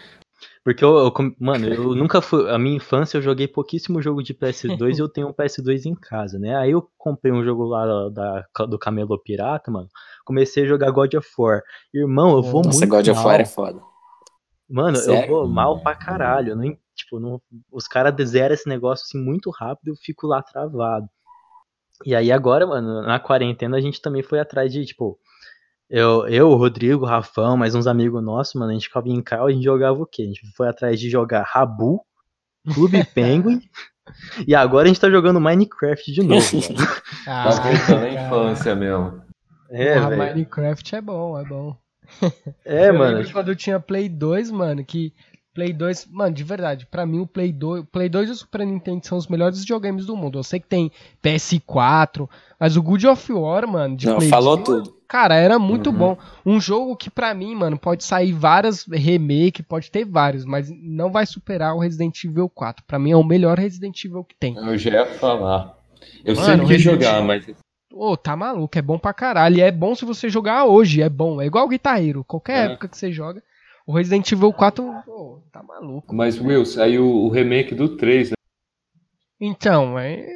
Porque 0.65 0.85
eu, 0.85 0.97
eu 0.97 1.13
Mano, 1.39 1.67
eu 1.67 1.95
nunca 1.95 2.21
fui. 2.21 2.49
A 2.51 2.59
minha 2.59 2.77
infância 2.77 3.19
eu 3.19 3.23
joguei 3.23 3.49
pouquíssimo 3.49 4.03
jogo 4.03 4.23
de 4.23 4.35
PS2 4.35 4.97
e 4.97 5.01
eu 5.01 5.09
tenho 5.09 5.29
um 5.29 5.33
PS2 5.33 5.87
em 5.87 5.95
casa, 5.95 6.39
né? 6.39 6.57
Aí 6.57 6.71
eu 6.71 6.89
comprei 6.97 7.33
um 7.33 7.45
jogo 7.45 7.65
lá 7.65 8.09
da, 8.09 8.47
do 8.67 8.79
Camelo 8.79 9.19
Pirata, 9.19 9.71
mano. 9.71 9.89
Comecei 10.25 10.65
a 10.65 10.67
jogar 10.67 10.91
God 10.91 11.15
of 11.15 11.29
War. 11.39 11.63
Irmão, 11.93 12.37
eu 12.37 12.43
vou 12.43 12.63
Nossa, 12.63 12.79
muito 12.79 12.91
God 12.91 13.09
of 13.09 13.17
mal. 13.17 13.27
War 13.27 13.41
é 13.41 13.45
foda. 13.45 13.83
Mano, 14.69 14.97
eu 14.99 15.03
Sério? 15.03 15.29
vou 15.29 15.49
mal 15.49 15.81
pra 15.83 15.95
caralho. 15.95 16.51
Eu 16.51 16.57
não, 16.57 16.77
tipo, 16.95 17.19
não, 17.19 17.41
os 17.71 17.87
caras 17.87 18.15
zeram 18.29 18.55
esse 18.55 18.69
negócio 18.69 19.05
assim 19.05 19.19
muito 19.19 19.51
rápido 19.51 19.89
eu 19.89 19.97
fico 19.97 20.27
lá 20.27 20.43
travado. 20.43 21.09
E 22.05 22.15
aí 22.15 22.33
agora, 22.33 22.67
mano, 22.67 23.03
na 23.03 23.21
quarentena 23.21 23.77
a 23.77 23.81
gente 23.81 24.01
também 24.01 24.23
foi 24.23 24.41
atrás 24.41 24.73
de, 24.73 24.85
tipo, 24.85 25.19
eu, 25.93 26.27
eu 26.27 26.49
o 26.49 26.57
Rodrigo, 26.57 27.05
o 27.05 27.09
Rafão, 27.09 27.57
mais 27.57 27.75
uns 27.75 27.87
amigos 27.87 28.23
nossos, 28.25 28.55
mano, 28.55 28.71
a 28.71 28.75
gente 28.75 28.87
ficava 28.89 29.09
em 29.09 29.21
casa, 29.23 29.45
a 29.45 29.51
gente 29.51 29.63
jogava 29.63 30.01
o 30.01 30.07
quê? 30.07 30.23
A 30.23 30.27
gente 30.27 30.41
foi 30.57 30.69
atrás 30.69 30.99
de 30.99 31.11
jogar 31.11 31.43
Rabu, 31.47 32.01
Clube 32.73 33.05
Penguin, 33.15 33.61
e 34.49 34.55
agora 34.55 34.85
a 34.85 34.89
gente 34.89 35.01
tá 35.01 35.11
jogando 35.11 35.41
Minecraft 35.41 36.11
de 36.13 36.23
novo, 36.23 36.45
mano. 36.57 36.89
Ah, 37.27 37.45
Tá 37.45 37.51
voltando 37.61 38.05
à 38.07 38.15
cara. 38.15 38.27
infância 38.27 38.75
mesmo. 38.75 39.23
É, 39.71 39.95
Porra. 40.01 40.17
Minecraft 40.17 40.95
é 40.97 41.01
bom, 41.01 41.39
é 41.39 41.45
bom. 41.45 41.77
É, 42.65 42.89
eu 42.89 42.95
mano. 42.95 43.11
lembro 43.11 43.25
de 43.27 43.33
quando 43.33 43.49
eu 43.49 43.57
tinha 43.57 43.79
Play 43.79 44.09
2, 44.09 44.51
mano, 44.51 44.85
que 44.85 45.13
Play 45.55 45.73
2, 45.73 46.09
mano, 46.11 46.35
de 46.35 46.43
verdade, 46.45 46.87
pra 46.91 47.07
mim 47.07 47.21
o 47.21 47.27
Play 47.27 47.53
2, 47.53 47.83
o 47.83 47.87
Play 47.87 48.09
2 48.09 48.29
e 48.29 48.33
o 48.33 48.35
Super 48.35 48.67
Nintendo 48.67 49.07
são 49.07 49.17
os 49.19 49.29
melhores 49.29 49.61
videogames 49.61 50.05
do 50.07 50.17
mundo. 50.17 50.39
Eu 50.39 50.43
sei 50.43 50.59
que 50.61 50.67
tem 50.67 50.91
PS4, 51.23 52.29
mas 52.59 52.77
o 52.77 52.83
God 52.83 53.05
of 53.05 53.33
War, 53.33 53.67
mano, 53.69 53.97
de 53.97 54.07
Não, 54.07 54.17
Play 54.17 54.29
falou 54.29 54.57
2, 54.57 54.67
tudo. 54.67 55.02
Cara, 55.13 55.35
era 55.37 55.59
muito 55.59 55.91
Uhum. 55.91 55.97
bom. 55.97 56.17
Um 56.47 56.59
jogo 56.59 56.97
que 56.97 57.11
pra 57.11 57.35
mim, 57.35 57.55
mano, 57.55 57.79
pode 57.79 58.03
sair 58.03 58.33
várias 58.33 58.87
remake, 58.87 59.63
pode 59.63 59.91
ter 59.91 60.07
vários, 60.07 60.47
mas 60.47 60.71
não 60.71 61.13
vai 61.13 61.27
superar 61.27 61.75
o 61.77 61.79
Resident 61.81 62.25
Evil 62.25 62.49
4. 62.49 62.83
Pra 62.87 62.99
mim 62.99 63.11
é 63.11 63.17
o 63.17 63.23
melhor 63.23 63.59
Resident 63.59 64.03
Evil 64.07 64.25
que 64.25 64.35
tem. 64.35 64.57
Eu 64.57 64.79
já 64.79 64.91
ia 64.91 65.05
falar. 65.05 65.77
Eu 66.25 66.35
Mano, 66.35 66.47
sempre 66.47 66.61
quis 66.67 66.71
Resident 66.79 67.03
jogar, 67.03 67.23
mas 67.23 67.47
Ô, 67.93 68.17
tá 68.17 68.35
maluco, 68.35 68.79
é 68.79 68.81
bom 68.81 68.99
pra 68.99 69.13
caralho. 69.13 69.59
E 69.59 69.61
é 69.61 69.71
bom 69.71 69.95
se 69.95 70.07
você 70.07 70.31
jogar 70.31 70.65
hoje, 70.65 71.03
é 71.03 71.11
bom. 71.11 71.43
É 71.43 71.45
igual 71.45 71.69
guitarreiro, 71.69 72.25
qualquer 72.25 72.57
É. 72.71 72.73
época 72.73 72.89
que 72.89 72.97
você 72.97 73.13
joga. 73.13 73.43
O 73.87 73.93
Resident 73.95 74.33
Evil 74.33 74.51
4, 74.51 74.83
pô, 75.05 75.43
tá 75.53 75.63
maluco. 75.63 76.15
Mas, 76.15 76.41
Will, 76.41 76.65
saiu 76.65 77.05
o 77.07 77.29
remake 77.29 77.75
do 77.75 77.99
3, 77.99 78.31
né? 78.31 78.35
Então, 79.39 79.99
é... 79.99 80.27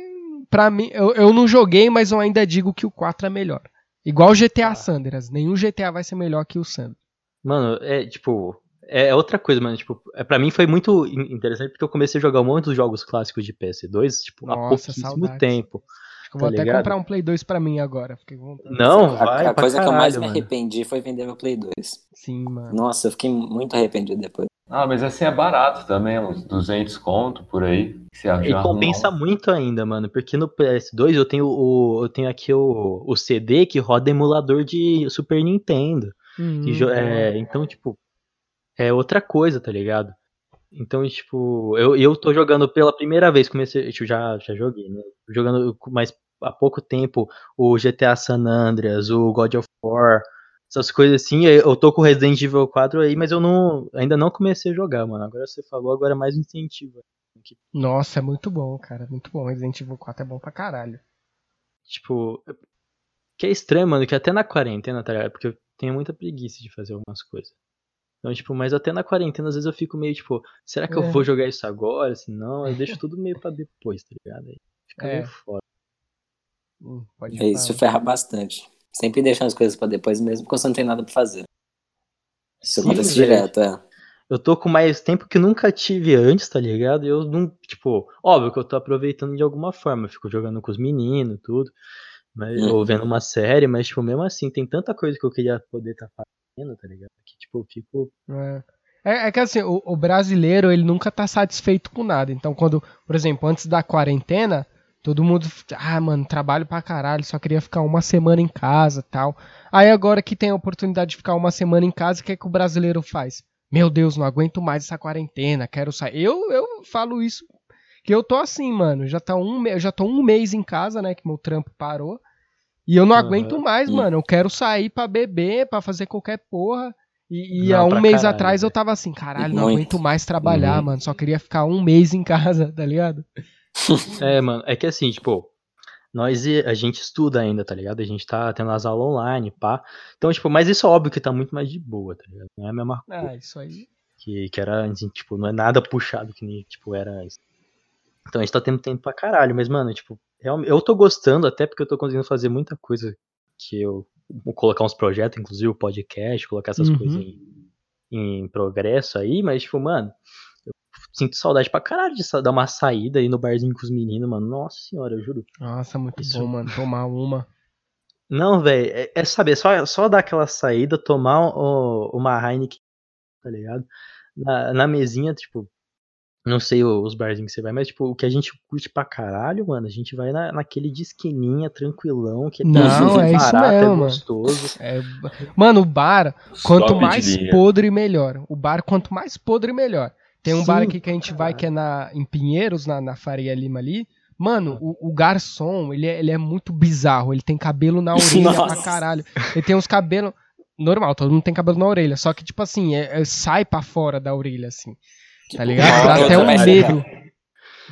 pra 0.51 0.71
mim, 0.71 0.91
eu, 0.93 1.15
eu 1.15 1.33
não 1.33 1.49
joguei, 1.49 1.89
mas 1.89 2.13
eu 2.13 2.21
ainda 2.21 2.47
digo 2.47 2.75
que 2.75 2.85
o 2.85 2.91
4 2.91 3.27
é 3.27 3.31
melhor. 3.31 3.63
Igual 4.07 4.31
o 4.31 4.35
GTA 4.35 4.69
Ah. 4.69 4.75
Sanders. 4.75 5.29
Nenhum 5.31 5.55
GTA 5.57 5.91
vai 5.91 6.05
ser 6.05 6.15
melhor 6.15 6.45
que 6.47 6.59
o 6.59 6.65
Sanders. 6.65 6.97
Mano, 7.45 7.79
é 7.83 8.07
tipo. 8.07 8.57
É 8.89 9.13
outra 9.13 9.37
coisa, 9.37 9.61
mano. 9.61 9.77
Tipo, 9.77 10.01
é, 10.15 10.23
pra 10.23 10.39
mim 10.39 10.49
foi 10.51 10.65
muito 10.67 11.05
in- 11.07 11.35
interessante 11.35 11.71
porque 11.71 11.83
eu 11.85 11.89
comecei 11.89 12.21
a 12.21 12.23
jogar 12.23 12.41
um 12.41 12.45
monte 12.45 12.67
dos 12.67 12.77
jogos 12.77 13.03
clássicos 13.05 13.45
de 13.45 13.53
PS2, 13.53 14.23
tipo, 14.23 14.49
há 14.49 14.55
Nossa, 14.55 14.69
pouquíssimo 14.87 15.09
saudades. 15.09 15.39
tempo. 15.39 15.83
Acho 16.23 16.31
que 16.31 16.37
eu 16.37 16.41
Tá 16.41 16.47
vou 16.47 16.49
até 16.55 16.63
ligado? 16.63 16.77
comprar 16.79 16.97
um 16.97 17.03
Play 17.03 17.21
2 17.23 17.43
pra 17.43 17.59
mim 17.59 17.81
agora. 17.81 18.17
Fiquei. 18.17 18.37
Não, 18.65 19.07
A, 19.17 19.25
vai. 19.25 19.47
a 19.47 19.55
pra 19.55 19.63
coisa 19.65 19.81
que 19.81 19.89
eu 19.89 19.93
mais 19.93 20.15
caralho, 20.15 20.21
me 20.21 20.27
mano. 20.29 20.39
arrependi 20.39 20.85
foi 20.85 21.01
vender 21.01 21.25
meu 21.27 21.35
Play 21.37 21.57
2. 21.57 21.73
Sim, 22.15 22.45
mano. 22.45 22.73
Nossa, 22.77 23.09
eu 23.09 23.11
fiquei 23.13 23.29
muito 23.31 23.75
arrependido 23.75 24.21
depois. 24.21 24.47
Ah, 24.69 24.87
mas 24.87 25.03
assim 25.03 25.25
é 25.25 25.31
barato 25.31 25.87
também, 25.87 26.19
uns 26.19 26.43
200 26.45 26.99
conto 26.99 27.45
por 27.45 27.63
aí. 27.63 27.97
E 28.45 28.53
compensa 28.63 29.11
muito 29.11 29.51
ainda, 29.51 29.87
mano, 29.87 30.09
porque 30.09 30.37
no 30.37 30.49
PS2 30.49 31.15
eu 31.15 31.25
tenho 31.25 31.47
o 31.47 32.03
eu 32.03 32.09
tenho 32.09 32.29
aqui 32.29 32.53
o, 32.53 33.05
o 33.07 33.17
CD 33.17 33.67
que 33.67 33.79
roda 33.79 34.11
emulador 34.11 34.65
de 34.65 35.09
Super 35.09 35.43
Nintendo. 35.43 36.13
Hum, 36.39 36.65
é, 36.93 37.39
então, 37.39 37.67
tipo, 37.67 37.97
é 38.77 38.93
outra 38.93 39.21
coisa, 39.21 39.61
tá 39.61 39.71
ligado? 39.71 40.13
Então, 40.73 41.07
tipo, 41.09 41.79
eu, 41.79 41.97
eu 41.97 42.17
tô 42.17 42.35
jogando 42.35 42.69
pela 42.69 42.95
primeira 42.95 43.31
vez, 43.31 43.49
comecei, 43.49 43.89
eu 43.89 44.07
já, 44.07 44.37
já 44.39 44.55
joguei, 44.55 44.89
né? 44.91 45.01
Jogando 45.29 45.77
mais 45.89 46.13
há 46.43 46.53
pouco 46.53 46.83
tempo 46.83 47.29
o 47.57 47.79
GTA 47.79 48.17
San 48.17 48.47
Andreas, 48.47 49.11
o 49.11 49.33
God 49.33 49.55
of 49.55 49.69
War, 49.83 50.23
essas 50.69 50.91
coisas 50.91 51.23
assim. 51.23 51.47
Eu 51.47 51.75
tô 51.77 51.93
com 51.93 52.01
o 52.01 52.05
Resident 52.05 52.41
Evil 52.43 52.67
4 52.69 53.01
aí, 53.01 53.17
mas 53.17 53.31
eu 53.31 53.41
não, 53.41 53.89
ainda 53.95 54.17
não 54.17 54.31
comecei 54.31 54.73
a 54.73 54.75
jogar, 54.75 55.07
mano. 55.07 55.25
Agora 55.25 55.47
você 55.47 55.63
falou, 55.63 55.93
agora 55.93 56.13
é 56.13 56.17
mais 56.17 56.37
um 56.37 56.41
incentivo. 56.41 57.05
Nossa, 57.73 58.19
é 58.19 58.23
muito 58.23 58.51
bom, 58.51 58.79
cara. 58.79 59.07
Muito 59.11 59.31
bom. 59.31 59.47
Resident 59.47 59.81
Evil 59.81 59.99
4 59.99 60.23
é 60.23 60.27
bom 60.27 60.39
pra 60.39 60.51
caralho. 60.51 60.99
Tipo, 61.85 62.43
que 63.39 63.47
é 63.47 63.51
estranho, 63.51 63.87
mano, 63.87 64.07
que 64.07 64.15
até 64.15 64.33
na 64.33 64.43
quarentena, 64.43 65.05
tá 65.05 65.13
ligado? 65.13 65.31
Porque 65.31 65.47
eu 65.49 65.57
tenho 65.79 65.95
muita 65.95 66.13
preguiça 66.13 66.61
de 66.61 66.73
fazer 66.75 66.95
algumas 66.95 67.23
coisas. 67.23 67.53
Então, 68.19 68.35
tipo, 68.35 68.55
mas 68.55 68.73
até 68.73 68.93
na 68.93 69.05
quarentena, 69.05 69.49
às 69.49 69.55
vezes 69.55 69.67
eu 69.67 69.73
fico 69.73 69.97
meio, 69.97 70.15
tipo, 70.15 70.43
será 70.65 70.89
que 70.89 70.97
eu 70.97 71.05
É. 71.05 71.11
vou 71.13 71.23
jogar 71.23 71.47
isso 71.47 71.65
agora? 71.67 72.15
Se 72.17 72.31
não, 72.33 72.67
eu 72.67 72.75
deixo 72.75 72.99
tudo 73.01 73.17
meio 73.17 73.39
pra 73.39 73.51
depois, 73.51 74.03
tá 74.03 74.17
ligado? 74.25 74.49
Aí 74.49 74.57
fica 74.89 75.07
É. 75.07 75.19
meio 75.19 75.29
foda. 75.29 75.61
Hum, 76.81 77.05
pode 77.19 77.41
É, 77.41 77.47
isso 77.47 77.73
ferra 77.75 77.99
bastante. 78.01 78.69
Sempre 78.99 79.23
deixando 79.23 79.49
as 79.49 79.55
coisas 79.55 79.77
pra 79.77 79.87
depois 79.87 80.21
mesmo, 80.21 80.47
porque 80.47 80.59
você 80.59 80.69
não 80.69 80.75
tem 80.75 80.85
nada 80.85 81.03
pra 81.03 81.13
fazer. 81.13 81.45
Isso 82.63 82.81
Sim, 82.81 82.89
acontece 82.89 83.15
velho. 83.19 83.31
direto, 83.31 83.61
é. 83.61 83.83
Eu 84.29 84.39
tô 84.39 84.57
com 84.57 84.69
mais 84.69 85.01
tempo 85.01 85.29
que 85.29 85.39
nunca 85.39 85.71
tive 85.71 86.15
antes, 86.15 86.49
tá 86.49 86.59
ligado? 86.59 87.05
E 87.05 87.09
eu 87.09 87.25
não, 87.25 87.49
tipo, 87.69 88.09
óbvio 88.25 88.53
que 88.53 88.59
eu 88.59 88.65
tô 88.65 88.75
aproveitando 88.75 89.37
de 89.37 89.43
alguma 89.43 89.73
forma. 89.73 90.07
Eu 90.07 90.09
fico 90.11 90.31
jogando 90.31 90.61
com 90.61 90.71
os 90.71 90.79
meninos, 90.79 91.39
tudo. 91.45 91.71
Mas, 92.35 92.61
Hum. 92.61 92.71
Ou 92.71 92.85
vendo 92.85 93.05
uma 93.05 93.21
série, 93.21 93.67
mas, 93.67 93.87
tipo, 93.87 94.03
mesmo 94.03 94.23
assim, 94.23 94.51
tem 94.51 94.67
tanta 94.67 94.95
coisa 94.95 95.17
que 95.19 95.25
eu 95.25 95.31
queria 95.31 95.63
poder 95.71 95.93
estar 95.93 96.09
fazendo, 96.17 96.77
tá 96.77 96.89
ligado? 96.89 97.09
Que, 97.25 97.37
tipo, 97.39 97.59
eu 97.61 97.67
fico. 97.71 98.11
É. 98.31 98.63
É, 99.05 99.29
é 99.29 99.33
que 99.33 99.39
assim, 99.39 99.63
o, 99.63 99.81
o 99.87 99.97
brasileiro, 99.97 100.73
ele 100.73 100.83
nunca 100.83 101.11
tá 101.13 101.27
satisfeito 101.27 101.91
com 101.93 102.03
nada. 102.03 102.33
Então, 102.33 102.53
quando, 102.53 102.83
por 103.07 103.15
exemplo, 103.15 103.49
antes 103.49 103.67
da 103.67 103.83
quarentena, 103.83 104.67
todo 105.07 105.23
mundo, 105.23 105.47
ah, 105.79 106.01
mano, 106.01 106.25
trabalho 106.27 106.67
pra 106.67 106.83
caralho, 106.83 107.23
só 107.23 107.39
queria 107.39 107.61
ficar 107.61 107.81
uma 107.81 108.03
semana 108.03 108.43
em 108.43 108.49
casa 108.49 109.05
tal. 109.09 109.37
Aí 109.71 109.89
agora 109.89 110.21
que 110.21 110.35
tem 110.35 110.51
a 110.51 110.55
oportunidade 110.57 111.11
de 111.11 111.17
ficar 111.17 111.37
uma 111.37 111.53
semana 111.53 111.87
em 111.87 111.93
casa, 111.93 112.21
o 112.21 112.25
que 112.25 112.33
é 112.33 112.37
que 112.37 112.45
o 112.45 112.51
brasileiro 112.51 113.01
faz? 113.03 113.41
Meu 113.71 113.89
Deus, 113.89 114.17
não 114.17 114.27
aguento 114.27 114.61
mais 114.61 114.83
essa 114.83 114.99
quarentena, 114.99 115.69
quero 115.69 115.93
sair. 115.93 116.25
Eu, 116.25 116.51
eu 116.51 116.67
falo 116.91 117.23
isso, 117.23 117.45
que 118.03 118.13
eu 118.13 118.21
tô 118.21 118.35
assim, 118.35 118.73
mano, 118.73 119.07
já 119.07 119.21
tá 119.21 119.37
um, 119.37 119.65
eu 119.69 119.79
já 119.79 119.93
tô 119.93 120.03
um 120.05 120.25
mês 120.25 120.53
em 120.53 120.63
casa, 120.65 121.01
né, 121.01 121.15
que 121.15 121.23
meu 121.25 121.39
trampo 121.39 121.71
parou. 121.79 122.19
E 122.85 122.97
eu 122.97 123.07
não 123.07 123.15
Aham. 123.15 123.27
aguento 123.29 123.61
mais, 123.61 123.89
mano. 123.89 124.17
Eu 124.17 124.23
quero 124.25 124.51
sair 124.51 124.91
pra 124.91 125.07
beber, 125.07 125.69
pra 125.69 125.81
fazer 125.81 126.07
qualquer 126.07 126.41
porra. 126.51 126.93
E, 127.31 127.67
e 127.69 127.71
Não, 127.71 127.79
há 127.79 127.85
um 127.85 128.01
mês 128.01 128.23
caralho, 128.23 128.35
atrás 128.35 128.63
eu 128.65 128.71
tava 128.73 128.91
assim, 128.91 129.13
caralho, 129.13 129.55
não 129.55 129.63
Muito. 129.63 129.79
aguento 129.79 129.99
mais 130.01 130.25
trabalhar, 130.27 130.79
Uhum. 130.79 130.85
mano. 130.87 131.01
Só 131.01 131.15
queria 131.15 131.39
ficar 131.39 131.65
um 131.65 131.81
mês 131.81 132.13
em 132.13 132.25
casa, 132.27 132.73
tá 132.73 132.85
ligado? 132.85 133.25
É, 134.21 134.41
mano, 134.41 134.63
é 134.67 134.75
que 134.77 134.87
assim, 134.87 135.11
tipo, 135.11 135.51
nós 136.13 136.45
a 136.65 136.75
gente 136.75 137.01
estuda 137.01 137.41
ainda, 137.41 137.65
tá 137.65 137.75
ligado? 137.75 138.01
A 138.01 138.05
gente 138.05 138.27
tá 138.27 138.53
tendo 138.53 138.71
as 138.71 138.87
aulas 138.87 139.07
online, 139.07 139.51
pá. 139.51 139.83
Então, 140.17 140.33
tipo, 140.33 140.49
mas 140.49 140.69
isso 140.69 140.87
é 140.87 140.91
óbvio 140.91 141.11
que 141.13 141.21
tá 141.21 141.33
muito 141.33 141.55
mais 141.55 141.71
de 141.71 141.79
boa, 141.79 142.15
tá 142.17 142.25
ligado? 142.29 142.49
Não 142.57 142.67
é 142.67 142.71
a 142.71 142.73
mesma 142.73 143.03
coisa 143.07 143.29
Ah, 143.29 143.37
isso 143.37 143.59
aí. 143.59 143.89
que, 144.19 144.49
que 144.49 144.61
era, 144.61 144.85
assim, 144.87 145.09
tipo, 145.09 145.37
não 145.37 145.49
é 145.49 145.53
nada 145.53 145.83
puxado 145.83 146.33
que 146.33 146.45
nem, 146.45 146.63
tipo, 146.69 146.95
era 146.95 147.11
antes. 147.11 147.39
Então 148.29 148.41
a 148.41 148.45
gente 148.45 148.53
tá 148.53 148.61
tendo 148.61 148.79
tempo 148.79 149.03
pra 149.03 149.13
caralho, 149.13 149.55
mas, 149.55 149.69
mano, 149.69 149.93
tipo, 149.95 150.19
realmente, 150.41 150.69
eu 150.71 150.81
tô 150.81 150.95
gostando 150.97 151.47
até 151.47 151.67
porque 151.67 151.83
eu 151.83 151.87
tô 151.87 151.97
conseguindo 151.97 152.27
fazer 152.27 152.49
muita 152.49 152.77
coisa 152.77 153.17
que 153.59 153.81
eu 153.81 154.07
vou 154.45 154.53
colocar 154.53 154.85
uns 154.85 154.95
projetos, 154.95 155.39
inclusive 155.39 155.69
o 155.69 155.75
podcast, 155.75 156.49
colocar 156.49 156.73
essas 156.73 156.89
Uhum. 156.89 156.99
coisas 156.99 157.17
em, 157.23 157.39
em 158.11 158.49
progresso 158.49 159.19
aí, 159.19 159.43
mas, 159.43 159.63
tipo, 159.63 159.79
mano, 159.79 160.11
eu 160.67 160.73
sinto 161.13 161.37
saudade 161.37 161.71
pra 161.71 161.81
caralho 161.81 162.15
de 162.15 162.23
dar 162.43 162.51
uma 162.51 162.67
saída 162.67 163.19
aí 163.19 163.29
no 163.29 163.39
barzinho 163.39 163.73
com 163.75 163.83
os 163.83 163.91
meninos, 163.91 164.29
mano. 164.29 164.47
Nossa 164.47 164.77
senhora, 164.81 165.15
eu 165.15 165.23
juro. 165.23 165.45
Nossa, 165.61 165.99
muito 165.99 166.21
Isso. 166.21 166.39
bom, 166.39 166.47
mano. 166.47 166.71
Tomar 166.75 167.07
uma. 167.07 167.47
Não, 168.29 168.61
velho, 168.61 168.91
é, 168.93 169.11
é 169.15 169.25
saber, 169.25 169.57
só, 169.57 169.87
só 169.87 170.09
dar 170.09 170.19
aquela 170.19 170.47
saída, 170.49 170.99
tomar 170.99 171.49
o- 171.57 172.11
uma 172.13 172.37
Heineken, 172.41 172.81
tá 173.43 173.49
ligado? 173.51 173.87
Na, 174.37 174.73
na 174.75 174.87
mesinha, 174.89 175.33
tipo, 175.33 175.69
não 176.45 176.59
sei 176.59 176.83
os 176.83 177.15
barzinhos 177.15 177.53
que 177.53 177.55
você 177.55 177.63
vai, 177.63 177.73
mas, 177.73 177.87
tipo, 177.89 178.05
o 178.05 178.15
que 178.17 178.27
a 178.27 178.29
gente 178.29 178.53
curte 178.69 178.89
pra 178.89 179.05
caralho, 179.05 179.67
mano, 179.67 179.87
a 179.87 179.91
gente 179.91 180.17
vai 180.17 180.33
na, 180.33 180.53
naquele 180.53 180.91
de 180.91 181.03
esquininha, 181.03 181.71
tranquilão, 181.71 182.51
que 182.51 182.63
é 182.63 182.67
Não, 182.67 183.21
é 183.21 183.33
isso 183.33 183.53
barato, 183.53 183.69
mesmo, 183.75 183.85
é 183.85 183.89
mano. 183.89 183.97
gostoso. 184.03 184.77
É, 184.81 185.01
mano, 185.57 185.81
o 185.83 185.85
bar, 185.85 186.35
quanto 186.65 186.97
mais 186.97 187.37
podre, 187.51 187.91
melhor. 187.93 188.45
O 188.49 188.57
bar, 188.57 188.83
quanto 188.83 189.15
mais 189.15 189.37
podre, 189.37 189.73
melhor. 189.73 190.13
Tem 190.47 190.55
um 190.55 190.65
bar 190.65 190.83
Sim, 190.83 190.87
aqui 190.87 191.01
que 191.01 191.11
a 191.11 191.13
gente 191.13 191.29
pra 191.35 191.47
vai, 191.47 191.55
que 191.55 191.67
é 191.67 191.71
na, 191.71 192.09
em 192.15 192.25
Pinheiros, 192.25 192.87
na, 192.87 193.01
na 193.01 193.17
Faria 193.17 193.53
Lima 193.53 193.81
ali. 193.81 194.07
Mano, 194.39 194.79
o, 194.81 195.09
o 195.11 195.13
garçom, 195.13 195.93
ele 195.93 196.07
é, 196.07 196.21
ele 196.21 196.31
é 196.31 196.39
muito 196.39 196.73
bizarro. 196.73 197.35
Ele 197.35 197.43
tem 197.43 197.59
cabelo 197.59 198.01
na 198.01 198.15
orelha 198.17 198.53
pra 198.53 198.67
Nossa. 198.67 198.83
caralho. 198.85 199.25
Ele 199.57 199.63
tem 199.67 199.75
uns 199.75 199.89
cabelos. 199.89 200.33
Normal, 200.79 201.15
todo 201.17 201.33
mundo 201.33 201.43
tem 201.43 201.53
cabelo 201.53 201.79
na 201.79 201.87
orelha. 201.87 202.17
Só 202.17 202.33
que, 202.33 202.45
tipo 202.45 202.63
assim, 202.63 202.95
é- 202.95 203.21
é- 203.21 203.25
sai 203.25 203.65
pra 203.65 203.83
fora 203.83 204.21
da 204.21 204.33
orelha, 204.35 204.69
assim. 204.69 204.95
Tipo, 205.49 205.57
Tá 205.57 205.65
ligado? 205.65 205.89
uma 206.05 206.07
Dá 206.15 206.25
até 206.25 206.39
um 206.39 206.47
medo. 206.47 207.05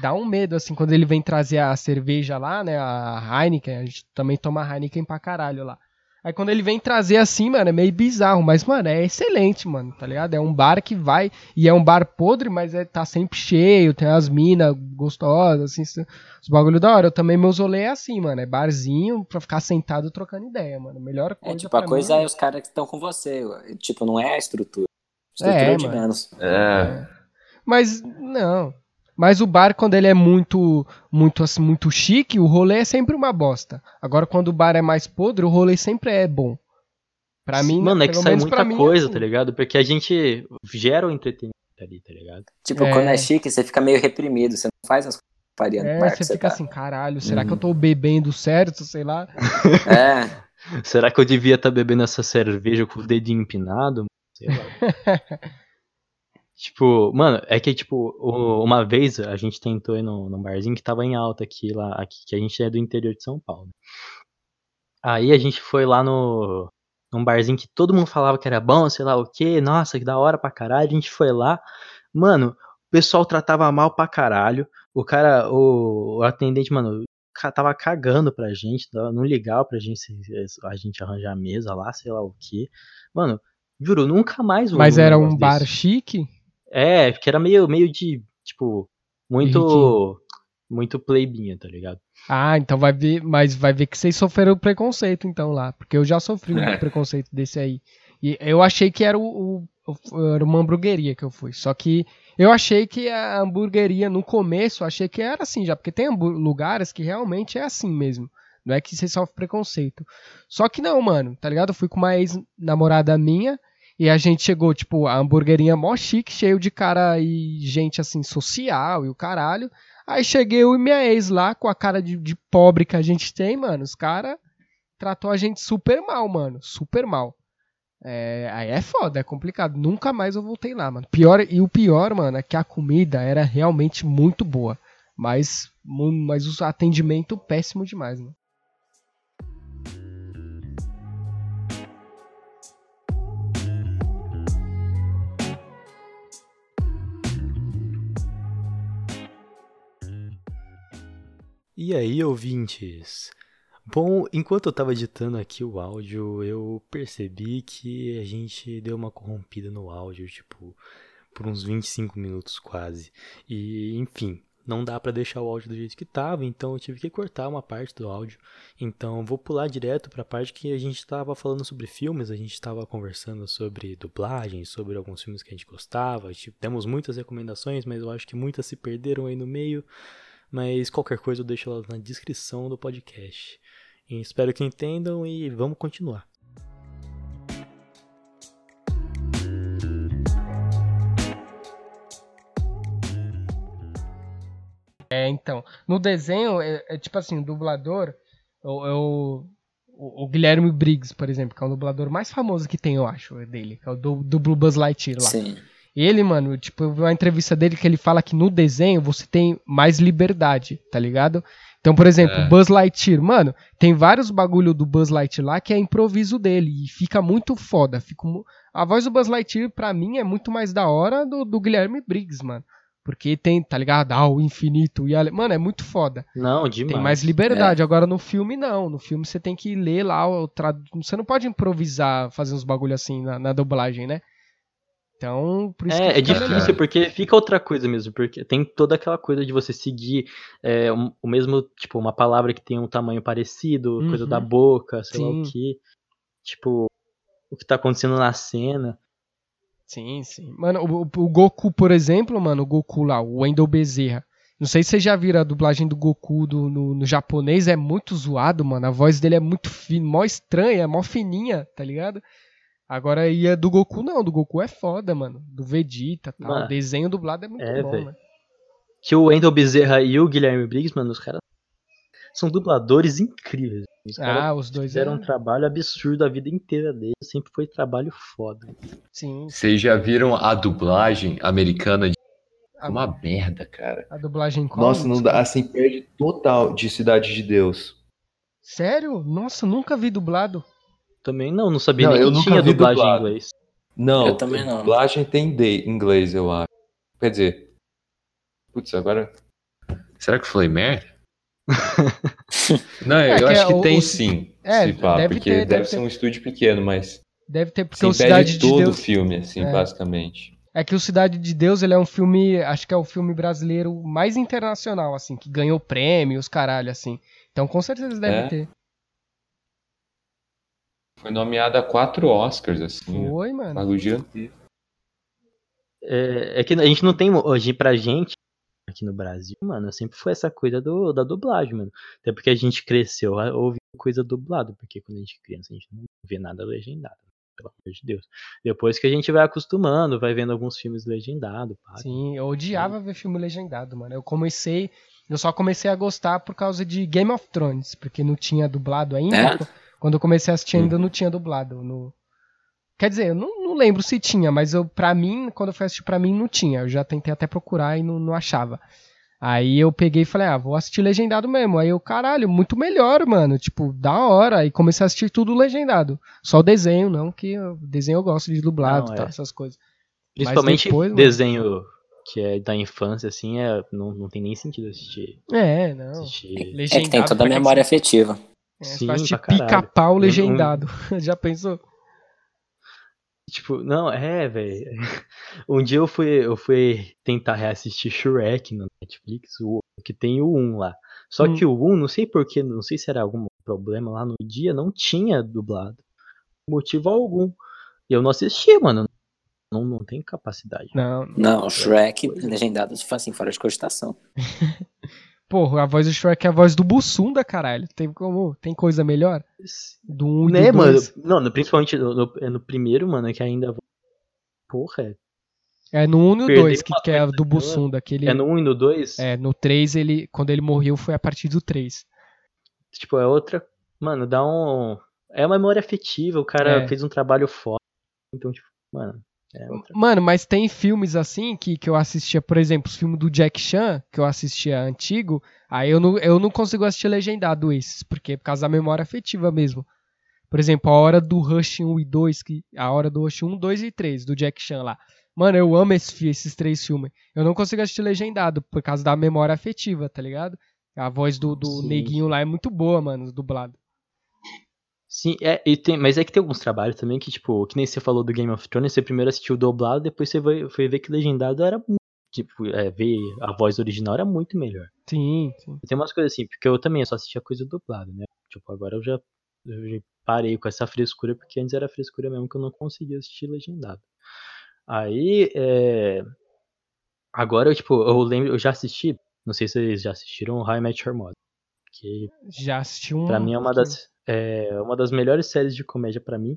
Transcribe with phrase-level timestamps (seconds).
[0.00, 2.78] Dá um medo, assim, quando ele vem trazer a cerveja lá, né?
[2.78, 3.76] A Heineken.
[3.78, 5.76] A gente também toma Heineken pra caralho lá.
[6.24, 8.42] Aí quando ele vem trazer assim, mano, é meio bizarro.
[8.42, 10.32] Mas, mano, é excelente, mano, tá ligado?
[10.32, 11.30] É um bar que vai.
[11.54, 13.92] E é um bar podre, mas é, tá sempre cheio.
[13.92, 15.82] Tem as minas gostosas, assim.
[15.82, 17.08] Os bagulho da hora.
[17.08, 18.40] Eu também, meus rolê é assim, mano.
[18.40, 20.98] É barzinho pra ficar sentado trocando ideia, mano.
[20.98, 21.56] Melhor coisa.
[21.56, 23.44] É, tipo, a pra coisa mim, é os caras que estão com você.
[23.78, 24.86] Tipo, não é a estrutura.
[25.34, 26.00] Estrutura É, é, de mano.
[26.00, 26.30] menos.
[26.40, 27.06] É,
[27.66, 28.72] Mas não.
[29.16, 33.14] Mas o bar, quando ele é muito, muito, assim, muito chique, o rolê é sempre
[33.14, 33.82] uma bosta.
[34.02, 36.56] Agora, quando o bar é mais podre, o rolê sempre é bom.
[37.46, 39.12] Pra mim, Mano, é que pelo sai muita mim, é coisa, assim.
[39.12, 39.52] tá ligado?
[39.52, 42.44] Porque a gente gera o entretenimento ali, tá ligado?
[42.66, 42.90] Tipo, É.
[42.92, 44.56] quando é chique, você fica meio reprimido.
[44.56, 46.54] Você não faz as coisas que faria É, você você fica tá.
[46.54, 47.46] assim, caralho, será Uhum.
[47.48, 49.28] que eu tô bebendo certo, sei lá?
[49.86, 50.44] É,
[50.82, 54.06] Será que eu devia estar bebendo essa cerveja com o dedinho empinado?
[54.34, 54.54] Sei lá.
[56.56, 58.10] tipo, mano, é que, tipo,
[58.62, 61.94] uma vez a gente tentou ir num, num barzinho que tava em alta aqui, lá,
[61.94, 63.70] aqui, que a gente é do interior de São Paulo.
[65.02, 66.70] Aí a gente foi lá no
[67.12, 70.04] num barzinho que todo mundo falava que era bom, sei lá o que, nossa, que
[70.04, 70.88] da hora pra caralho.
[70.88, 71.60] A gente foi lá,
[72.12, 74.66] mano, o pessoal tratava mal pra caralho.
[74.92, 77.04] O cara, o, o atendente, mano,
[77.54, 80.00] tava cagando pra gente, não ligava pra gente
[80.64, 82.68] a gente arranjar a mesa lá, sei lá o que.
[83.14, 83.40] Mano,
[83.80, 85.66] juro, nunca mais vou Mas num era um negócio bar desse.
[85.66, 86.28] chique?
[86.76, 88.88] É, porque era meio, meio de, tipo,
[89.30, 90.20] muito.
[90.68, 91.98] muito pleibinha, tá ligado?
[92.28, 96.04] Ah, então vai ver, mas vai ver que vocês sofreram preconceito então lá, porque eu
[96.04, 96.76] já sofri um É.
[96.76, 97.80] preconceito desse aí.
[98.22, 101.52] E eu achei que era o, o- era uma hamburgueria que eu fui.
[101.52, 102.04] Só que
[102.38, 106.08] eu achei que a hamburgueria no começo, eu achei que era assim já, porque tem
[106.08, 108.28] lugares que realmente é assim mesmo.
[108.64, 110.02] Não é que você sofre preconceito.
[110.48, 111.68] Só que não, mano, tá ligado?
[111.68, 113.60] Eu fui com uma ex-namorada minha
[113.98, 118.22] e a gente chegou, tipo, a hamburguerinha mó chique, cheio de cara e gente assim,
[118.22, 119.70] social e o caralho.
[120.06, 123.02] Aí cheguei eu e minha ex lá, com a cara de, de pobre que a
[123.02, 123.84] gente tem, mano.
[123.84, 124.36] Os caras
[124.98, 126.58] tratou a gente super mal, mano.
[126.60, 127.36] Super mal.
[128.04, 129.78] É, aí é foda, é complicado.
[129.78, 131.06] Nunca mais eu voltei lá, mano.
[131.10, 134.78] Pior, e o pior, mano, é que a comida era realmente muito boa.
[135.16, 138.34] Mas, mas o atendimento péssimo demais, mano.
[151.76, 153.32] E aí, ouvintes?
[153.84, 159.10] Bom, enquanto eu tava editando aqui o áudio, eu percebi que a gente deu uma
[159.10, 160.76] corrompida no áudio, tipo,
[161.34, 163.10] por uns 25 minutos quase.
[163.48, 167.00] E, enfim, não dá pra deixar o áudio do jeito que tava, então eu tive
[167.00, 168.38] que cortar uma parte do áudio.
[168.80, 172.60] Então, vou pular direto pra parte que a gente tava falando sobre filmes, a gente
[172.60, 176.32] tava conversando sobre dublagem, sobre alguns filmes que a gente gostava.
[176.32, 179.84] Tipo, temos muitas recomendações, mas eu acho que muitas se perderam aí no meio.
[180.54, 183.58] Mas qualquer coisa eu deixo lá na descrição do podcast.
[184.08, 186.28] E espero que entendam e vamos continuar.
[195.10, 195.64] É, então.
[195.88, 198.14] No desenho, é, é tipo assim, o dublador,
[198.62, 198.92] o, é
[199.88, 203.44] o, Guilherme Briggs, por exemplo, que é o dublador mais famoso que tem, eu acho,
[203.46, 205.28] dele, que é o do, dublo Buzz Lightyear lá.
[205.28, 205.56] Sim.
[205.96, 209.26] Ele, mano, tipo, eu vi uma entrevista dele que ele fala que no desenho você
[209.26, 211.42] tem mais liberdade, tá ligado?
[211.80, 212.46] Então, por exemplo, É.
[212.46, 216.84] o Buzz Lightyear, mano, tem vários bagulho do Buzz Lightyear lá que é improviso dele
[216.84, 218.00] e fica muito foda.
[218.00, 218.26] Fica
[218.72, 222.00] A voz do Buzz Lightyear, pra mim, é muito mais da hora do, do Guilherme
[222.00, 222.64] Briggs, mano.
[223.04, 224.12] Porque tem, tá ligado?
[224.12, 225.30] Ah, o infinito e a...
[225.30, 226.24] Mano, é muito foda.
[226.34, 226.94] Não, demais.
[226.94, 227.82] Tem mais liberdade.
[227.82, 228.88] Agora no filme, não.
[228.88, 230.78] No filme você tem que ler lá o trad...
[230.94, 234.22] Você não pode improvisar, fazer uns bagulho assim na, na dublagem, né?
[235.16, 236.76] Então, por isso que É, é fica difícil melhor.
[236.76, 240.24] porque fica outra coisa mesmo, porque tem toda aquela coisa de você seguir
[240.62, 244.30] é, um- o mesmo, tipo, uma palavra que tem um tamanho parecido, coisa Uhum.
[244.30, 245.40] da boca, sei lá Sim.
[245.40, 245.78] o que.
[246.42, 246.86] Tipo,
[247.50, 248.98] o que tá acontecendo na cena.
[249.86, 250.52] Sim, sim.
[250.58, 254.24] Mano, o, o Goku, por exemplo, mano, o Goku lá, o Wendell Bezerra.
[254.58, 257.76] Não sei se vocês já viram a dublagem do Goku do- no, no japonês, é
[257.76, 258.86] muito zoado, mano.
[258.86, 262.22] A voz dele é muito fina, mó estranha, mó fininha, tá ligado?
[262.88, 264.22] Agora ia do Goku, não.
[264.22, 265.42] Do Goku é foda, mano.
[265.48, 266.48] Do Vegeta e tal.
[266.50, 268.04] Mano, o desenho dublado é muito é, bom, velho.
[268.06, 268.16] mano.
[269.02, 271.40] Que o Wendell Bezerra e o Guilherme Briggs, mano, os caras
[272.34, 273.84] são dubladores incríveis.
[274.06, 275.14] Os Ah, os dois fizeram é...
[275.16, 278.66] um trabalho absurdo a vida inteira deles, sempre foi trabalho foda.
[279.12, 279.46] Sim.
[279.48, 282.16] Vocês já viram a dublagem americana de
[282.78, 284.06] A, uma merda, cara.
[284.10, 284.88] a dublagem qual?
[284.88, 287.96] Nossa, não dá, assim, perde total de Cidade de Deus.
[288.60, 289.22] Sério?
[289.22, 290.64] Nossa, nunca vi dublado.
[291.24, 293.26] Também não, não sabia Não, nem eu que nunca tinha vi dublagem em dublado.
[293.26, 293.48] inglês.
[293.96, 294.76] Não, Eu também não.
[294.78, 296.68] dublagem tem de inglês, eu acho.
[297.18, 297.70] Quer dizer,
[298.72, 299.32] putz, agora.
[300.18, 301.06] Será que eu falei merda?
[303.06, 304.54] Não, É, eu que acho é que tem o- sim.
[304.62, 306.02] é, se pá, deve porque ter, deve, deve ser ter.
[306.02, 308.98] um estúdio pequeno, mas Deve ter, porque sim, o Cidade de todo Deus...
[308.98, 309.70] o filme, assim, É.
[309.72, 310.58] basicamente.
[310.74, 313.32] É que o Cidade de Deus, ele é um filme, acho que é o filme
[313.34, 317.18] brasileiro mais internacional, assim, que ganhou prêmios, caralho, assim.
[317.52, 318.48] Então com certeza deve É?
[318.48, 318.68] ter.
[321.24, 323.30] Foi nomeado a quatro Oscars, assim.
[323.30, 323.72] Foi, mano.
[323.72, 324.54] Bagulho gigantesco.
[326.02, 328.34] É, é que a gente não tem hoje pra gente
[328.86, 331.90] aqui no Brasil, mano, sempre foi essa coisa do, da dublagem, mano.
[332.20, 335.74] Até porque a gente cresceu ouvindo coisa dublada, porque quando a gente é criança a
[335.74, 337.16] gente não vê nada legendado,
[337.56, 338.28] pelo amor de Deus.
[338.62, 341.96] Depois que a gente vai acostumando, vai vendo alguns filmes legendados, pá.
[341.96, 344.14] Sim, eu odiava ver filme legendado, mano.
[344.14, 344.90] Eu comecei,
[345.30, 349.16] eu só comecei a gostar por causa de Game of Thrones, porque não tinha dublado
[349.16, 349.36] ainda.
[349.54, 349.58] É?
[350.04, 350.80] Quando eu comecei a assistir Hum.
[350.82, 352.12] ainda não tinha dublado no
[352.98, 355.86] Quer dizer, eu não, não lembro se tinha, mas eu para mim, quando eu fui
[355.86, 356.80] assistir pra mim não tinha.
[356.80, 358.78] Eu já tentei até procurar e não, não achava.
[359.40, 361.78] Aí eu peguei e falei, ah, vou assistir legendado mesmo.
[361.78, 363.58] Aí eu, caralho, muito melhor, mano.
[363.58, 364.58] Tipo, da hora.
[364.58, 366.20] Aí comecei a assistir tudo legendado.
[366.42, 369.28] Só o desenho, não, que o desenho eu gosto de dublado Não, e tal, é.
[369.30, 369.78] essas coisas.
[370.34, 371.82] Principalmente depois, mano- desenho
[372.30, 375.40] que é da infância, assim, é, não, não tem nem sentido assistir.
[375.50, 376.10] É, não.
[376.22, 376.54] assistir.
[376.92, 378.38] É que tem toda a memória que você- afetiva.
[378.80, 380.86] É, Sim, assistir pica-pau legendado.
[381.20, 381.80] Já pensou?
[383.50, 384.90] Tipo, não, é, velho.
[385.68, 390.52] Um dia eu fui, eu fui tentar reassistir Shrek no Netflix, o que tem o
[390.56, 390.94] 1 lá.
[391.30, 391.54] Só Hum.
[391.54, 394.72] que o 1, não sei porquê, não sei se era algum problema lá no dia,
[394.74, 395.96] não tinha dublado.
[396.68, 397.52] Motivo algum.
[398.10, 399.06] E eu não assisti, mano.
[399.72, 400.90] Não, não tem capacidade.
[400.94, 402.30] Não, Não, Shrek, é.
[402.46, 404.16] legendado, assim, fora de cogitação.
[405.54, 407.86] porra, a voz do Shrek é a voz do Bussunda, caralho.
[407.94, 409.44] Tem como, tem coisa melhor?
[410.02, 410.92] Do 1 e Né, do mano?
[410.94, 411.16] 2.
[411.16, 413.72] Não, principalmente no, no- é no primeiro, mano, que ainda.
[414.68, 415.16] Porra,
[415.92, 417.60] É no 1 e no Perdeu 2, que, que é do boa.
[417.60, 418.00] Bussunda.
[418.00, 419.18] Que ele, é no 1 e no 2.
[419.20, 422.04] é, no 3, ele, quando ele morreu, foi a partir do 3.
[422.90, 423.64] Tipo, é outra.
[424.00, 424.98] Mano, dá um.
[425.30, 426.88] É uma memória afetiva, o cara É.
[426.88, 427.78] fez um trabalho foda.
[428.34, 429.22] Então, tipo, mano.
[429.54, 429.68] É.
[429.94, 433.60] Mano, mas tem filmes assim que, que eu assistia, por exemplo, os filmes do Jack
[433.60, 438.32] Chan, que eu assistia antigo, aí eu não, eu não consigo assistir legendado esses, porque
[438.32, 439.86] é por causa da memória afetiva mesmo.
[440.50, 443.56] Por exemplo, a hora do Rush 1 e 2, que, a hora do Rush 1,
[443.56, 444.98] 2 e 3, do Jack Chan lá.
[445.34, 447.10] Mano, eu amo esse, esses três filmes.
[447.34, 450.58] Eu não consigo assistir legendado, por causa da memória afetiva, tá ligado?
[450.96, 451.88] A voz do, do Sim.
[451.88, 453.76] neguinho lá é muito boa, mano, dublado.
[455.16, 457.86] Sim, é, e tem, mas é que tem alguns trabalhos também que, tipo, que nem
[457.86, 460.98] você falou do Game of Thrones, você primeiro assistiu dublado, depois você foi, foi ver
[460.98, 462.00] que legendado era muito.
[462.32, 464.88] Tipo, é, ver a voz original era muito melhor.
[465.08, 465.78] Sim, sim.
[465.86, 468.24] Tem umas coisas assim, porque eu também só assistia coisa dublada, né?
[468.50, 469.20] Tipo, agora eu já,
[469.66, 473.16] eu já parei com essa frescura, porque antes era frescura mesmo que eu não conseguia
[473.16, 474.02] assistir legendado.
[474.84, 476.24] Aí, é...
[477.32, 480.80] Agora, eu, tipo, eu lembro, eu já assisti, não sei se vocês já assistiram I
[480.80, 481.36] Met Your Mother.
[481.92, 483.26] Que Já assisti um.
[483.26, 486.56] pra mim é uma das, é uma das melhores séries de comédia pra mim.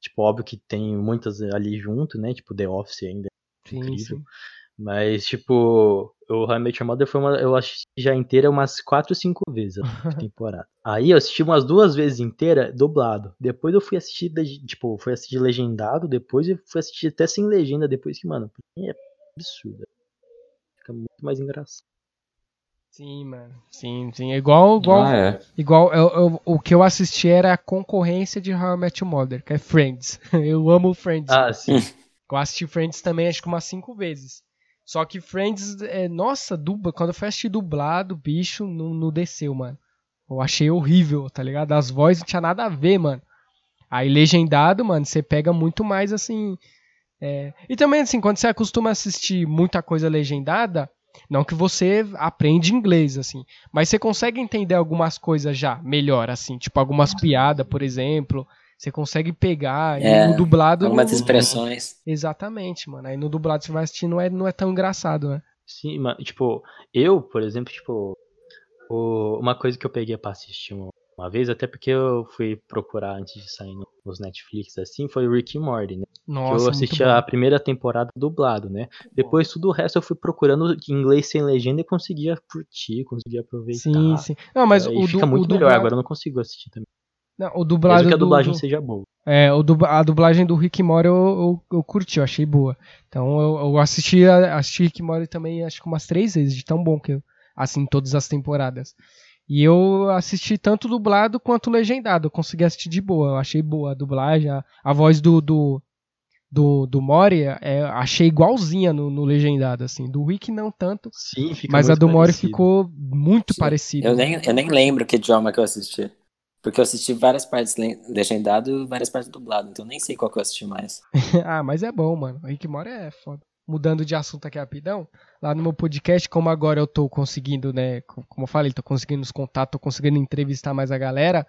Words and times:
Tipo, 0.00 0.22
óbvio 0.22 0.44
que 0.44 0.56
tem 0.68 0.96
muitas 0.96 1.40
ali 1.40 1.78
junto, 1.78 2.18
né? 2.18 2.34
Tipo, 2.34 2.54
The 2.54 2.68
Office 2.68 3.02
ainda. 3.02 3.28
Sim, 3.66 3.78
incrível. 3.78 4.18
sim. 4.18 4.24
Mas, 4.78 5.24
tipo, 5.26 6.14
o 6.28 6.44
How 6.44 6.56
I 6.56 6.58
Met 6.58 6.82
Your 6.82 6.86
Mother 6.86 7.06
foi 7.06 7.20
uma, 7.20 7.40
eu 7.40 7.56
assisti 7.56 7.86
já 7.96 8.14
inteira 8.14 8.50
umas 8.50 8.80
4 8.82 9.12
ou 9.12 9.16
5 9.16 9.42
vezes 9.50 9.78
a 9.78 9.82
temporada. 10.28 10.68
Aí 10.84 11.10
eu 11.10 11.16
assisti 11.16 11.42
umas 11.42 11.64
duas 11.64 11.94
vezes 11.94 12.20
inteira 12.20 12.70
dublado. 12.72 13.34
Depois 13.40 13.74
eu 13.74 13.80
fui 13.80 13.96
assistir, 13.96 14.30
tipo, 14.66 14.98
fui 14.98 15.14
assistir 15.14 15.38
legendado, 15.38 16.06
depois 16.06 16.46
eu 16.48 16.58
fui 16.66 16.78
assistir 16.78 17.08
até 17.08 17.26
sem 17.26 17.46
legenda, 17.46 17.88
depois 17.88 18.18
que, 18.18 18.26
mano, 18.26 18.50
é 18.78 18.94
absurdo. 19.34 19.86
Fica 20.78 20.92
muito 20.92 21.22
mais 21.22 21.40
engraçado. 21.40 21.95
Sim, 22.96 23.26
mano. 23.26 23.54
Sim, 23.70 24.10
sim. 24.14 24.32
É 24.32 24.36
igual, 24.38 24.78
igual, 24.78 25.02
Ah, 25.04 25.14
é. 25.14 25.40
igual 25.58 25.92
eu, 25.92 26.08
eu- 26.08 26.42
o 26.46 26.58
que 26.58 26.74
eu 26.74 26.82
assisti 26.82 27.28
era 27.28 27.52
a 27.52 27.58
concorrência 27.58 28.40
de 28.40 28.54
How 28.54 28.74
I 28.74 28.78
Met 28.78 29.02
Your 29.04 29.10
Mother, 29.10 29.44
que 29.44 29.52
é 29.52 29.58
Friends. 29.58 30.18
Eu 30.32 30.70
amo 30.70 30.94
Friends. 30.94 31.30
Ah, 31.30 31.52
sim. 31.52 31.76
Eu 32.30 32.38
assisti 32.38 32.66
Friends 32.66 33.02
também 33.02 33.28
acho 33.28 33.42
que 33.42 33.48
umas 33.48 33.64
cinco 33.64 33.94
vezes. 33.94 34.42
Só 34.84 35.04
que 35.04 35.20
Friends, 35.20 35.80
é, 35.82 36.08
nossa, 36.08 36.56
dubla, 36.56 36.90
quando 36.92 37.10
eu 37.10 37.14
fui 37.14 37.28
assistir 37.28 37.48
dublado, 37.50 38.16
bicho, 38.16 38.66
não, 38.66 38.94
não 38.94 39.12
desceu, 39.12 39.54
mano. 39.54 39.76
Eu 40.30 40.40
achei 40.40 40.70
horrível, 40.70 41.28
tá 41.28 41.42
ligado? 41.42 41.72
As 41.72 41.90
vozes 41.90 42.20
não 42.20 42.26
tinha 42.26 42.40
nada 42.40 42.64
a 42.64 42.68
ver, 42.68 42.98
mano. 42.98 43.20
Aí 43.90 44.08
legendado, 44.08 44.84
mano, 44.84 45.04
você 45.04 45.22
pega 45.22 45.52
muito 45.52 45.84
mais 45.84 46.12
assim. 46.12 46.56
é, 47.20 47.52
E 47.68 47.76
também, 47.76 48.00
assim, 48.02 48.20
quando 48.20 48.38
você 48.38 48.48
acostuma 48.48 48.90
a 48.90 48.92
assistir 48.92 49.46
muita 49.46 49.82
coisa 49.82 50.08
legendada, 50.08 50.90
não 51.30 51.44
que 51.44 51.54
você 51.54 52.04
aprende 52.14 52.74
inglês, 52.74 53.16
assim, 53.18 53.44
mas 53.72 53.88
você 53.88 53.98
consegue 53.98 54.40
entender 54.40 54.74
algumas 54.74 55.18
coisas 55.18 55.56
já 55.56 55.76
melhor, 55.82 56.30
assim, 56.30 56.58
tipo 56.58 56.78
algumas 56.80 57.14
piadas, 57.14 57.66
por 57.66 57.82
exemplo. 57.82 58.46
Você 58.78 58.92
consegue 58.92 59.32
pegar 59.32 60.02
e 60.02 60.04
É, 60.04 60.26
no 60.28 60.36
dublado. 60.36 60.84
Algumas 60.84 61.10
não- 61.10 61.18
expressões. 61.18 61.94
Exatamente, 62.06 62.90
mano. 62.90 63.08
Aí 63.08 63.16
no 63.16 63.28
dublado 63.30 63.64
você 63.64 63.72
vai 63.72 63.84
assistir 63.84 64.06
não 64.06 64.20
é, 64.20 64.28
não 64.28 64.46
é 64.46 64.52
tão 64.52 64.70
engraçado, 64.70 65.30
né? 65.30 65.42
Sim, 65.66 65.98
mas, 65.98 66.16
tipo, 66.18 66.62
eu, 66.92 67.22
por 67.22 67.42
exemplo, 67.42 67.72
tipo, 67.72 68.14
o- 68.90 69.38
uma 69.40 69.54
coisa 69.58 69.78
que 69.78 69.86
eu 69.86 69.90
peguei 69.90 70.16
pra 70.18 70.32
assistir 70.32 70.74
uma, 70.74 70.90
uma 71.18 71.30
vez, 71.30 71.48
até 71.48 71.66
porque 71.66 71.90
eu 71.90 72.24
fui 72.36 72.56
procurar 72.68 73.14
antes 73.16 73.34
de 73.42 73.50
sair 73.50 73.74
no- 73.74 73.86
nos 74.04 74.20
Netflix, 74.20 74.76
assim, 74.78 75.08
foi 75.08 75.26
o 75.26 75.32
Rick 75.32 75.58
and 75.58 75.62
Morty, 75.62 75.96
né? 75.96 76.04
que 76.06 76.32
Nossa, 76.32 76.52
eu 76.52 76.56
muito 76.64 76.70
assisti 76.70 77.02
bom. 77.02 77.08
a 77.10 77.22
primeira 77.22 77.58
temporada 77.58 78.10
dublado, 78.16 78.68
né? 78.70 78.88
Depois 79.14 79.48
tudo 79.48 79.68
o 79.68 79.72
resto 79.72 79.96
eu 79.98 80.02
fui 80.02 80.16
procurando 80.16 80.74
em 80.74 80.92
inglês 80.92 81.28
sem 81.30 81.42
legenda 81.42 81.80
e 81.80 81.84
conseguia 81.84 82.36
curtir, 82.50 83.04
conseguia 83.04 83.40
aproveitar. 83.40 83.82
Sim, 83.82 84.16
sim. 84.16 84.36
Não, 84.54 84.66
mas 84.66 84.86
Aí 84.86 84.96
o, 84.96 85.00
du- 85.02 85.06
fica 85.06 85.26
muito 85.26 85.44
o 85.44 85.48
melhor, 85.48 85.68
dublado, 85.68 85.78
agora 85.78 85.94
eu 85.94 85.96
não 85.96 86.04
consigo 86.04 86.40
assistir 86.40 86.70
também. 86.70 86.86
não, 87.38 87.48
o 87.48 87.58
Mesmo 87.58 87.68
dublado 87.68 88.08
que 88.08 88.14
a 88.14 88.16
dublagem 88.16 88.52
do- 88.52 88.58
seja 88.58 88.80
boa. 88.80 89.02
É, 89.26 89.52
o 89.52 89.62
dub- 89.62 89.84
a 89.84 90.02
dublagem 90.02 90.46
do 90.46 90.54
Rick 90.54 90.82
Morty 90.82 91.08
eu, 91.08 91.14
eu, 91.70 91.78
eu 91.78 91.84
curti, 91.84 92.18
eu 92.18 92.24
achei 92.24 92.46
boa. 92.46 92.76
Então 93.08 93.40
eu, 93.40 93.58
eu 93.58 93.78
assisti, 93.78 94.24
assisti 94.24 94.84
Rick 94.84 95.02
Morty 95.02 95.26
também 95.26 95.64
acho 95.64 95.80
que 95.82 95.86
umas 95.88 96.06
três 96.06 96.34
vezes, 96.34 96.54
de 96.54 96.64
tão 96.64 96.82
bom 96.82 96.98
que 97.00 97.12
eu 97.12 97.22
assim 97.56 97.86
todas 97.86 98.14
as 98.14 98.28
temporadas. 98.28 98.94
E 99.48 99.62
eu 99.62 100.10
assisti 100.10 100.58
tanto 100.58 100.88
dublado 100.88 101.38
quanto 101.40 101.70
legendado, 101.70 102.26
eu 102.26 102.30
consegui 102.30 102.64
assistir 102.64 102.88
de 102.88 103.00
boa, 103.00 103.30
eu 103.30 103.36
achei 103.36 103.62
boa 103.62 103.92
a 103.92 103.94
dublagem, 103.94 104.50
a, 104.50 104.64
a 104.84 104.92
voz 104.92 105.20
do 105.20 105.40
do, 105.40 105.82
do, 106.50 106.86
do 106.86 107.02
Mori, 107.02 107.42
é, 107.44 107.82
achei 107.84 108.28
igualzinha 108.28 108.92
no, 108.92 109.10
no 109.10 109.24
legendado, 109.24 109.84
assim, 109.84 110.10
do 110.10 110.24
Rick 110.24 110.52
não 110.52 110.70
tanto, 110.72 111.12
Sim, 111.12 111.54
fica 111.54 111.80
mas 111.80 111.90
a 111.90 111.94
do 111.96 112.08
Mori 112.08 112.32
ficou 112.32 112.90
muito 112.92 113.54
Sim, 113.54 113.54
parecida. 113.54 114.00
Eu 114.00 114.14
nem, 114.14 114.34
eu 114.44 114.54
nem 114.54 114.68
lembro 114.68 115.06
que 115.06 115.16
idioma 115.16 115.52
que 115.52 115.58
eu 115.60 115.64
assisti. 115.64 116.10
Porque 116.62 116.80
eu 116.80 116.82
assisti 116.82 117.12
várias 117.12 117.46
partes 117.46 117.76
le- 117.76 118.00
legendado 118.08 118.70
e 118.84 118.86
várias 118.86 119.08
partes 119.10 119.30
dublado, 119.30 119.70
então 119.70 119.84
eu 119.84 119.88
nem 119.88 120.00
sei 120.00 120.16
qual 120.16 120.30
que 120.30 120.38
eu 120.38 120.42
assisti 120.42 120.64
mais. 120.66 121.02
ah, 121.44 121.62
mas 121.62 121.82
é 121.82 121.90
bom, 121.92 122.14
mano. 122.16 122.40
O 122.42 122.46
Rick 122.46 122.66
Morty 122.68 122.90
é 122.90 123.10
foda. 123.10 123.42
Mudando 123.66 124.04
de 124.04 124.14
assunto 124.14 124.46
aqui 124.46 124.58
rapidão, 124.58 125.08
lá 125.42 125.52
no 125.54 125.60
meu 125.62 125.72
podcast, 125.72 126.28
como 126.28 126.48
agora 126.48 126.78
eu 126.78 126.86
tô 126.86 127.08
conseguindo, 127.08 127.72
né, 127.72 128.00
co- 128.02 128.24
como 128.28 128.44
eu 128.44 128.48
falei, 128.48 128.72
tô 128.72 128.82
conseguindo 128.82 129.22
os 129.22 129.32
contatos, 129.32 129.72
tô 129.72 129.78
conseguindo 129.80 130.16
entrevistar 130.18 130.72
mais 130.72 130.92
a 130.92 130.98
galera, 130.98 131.44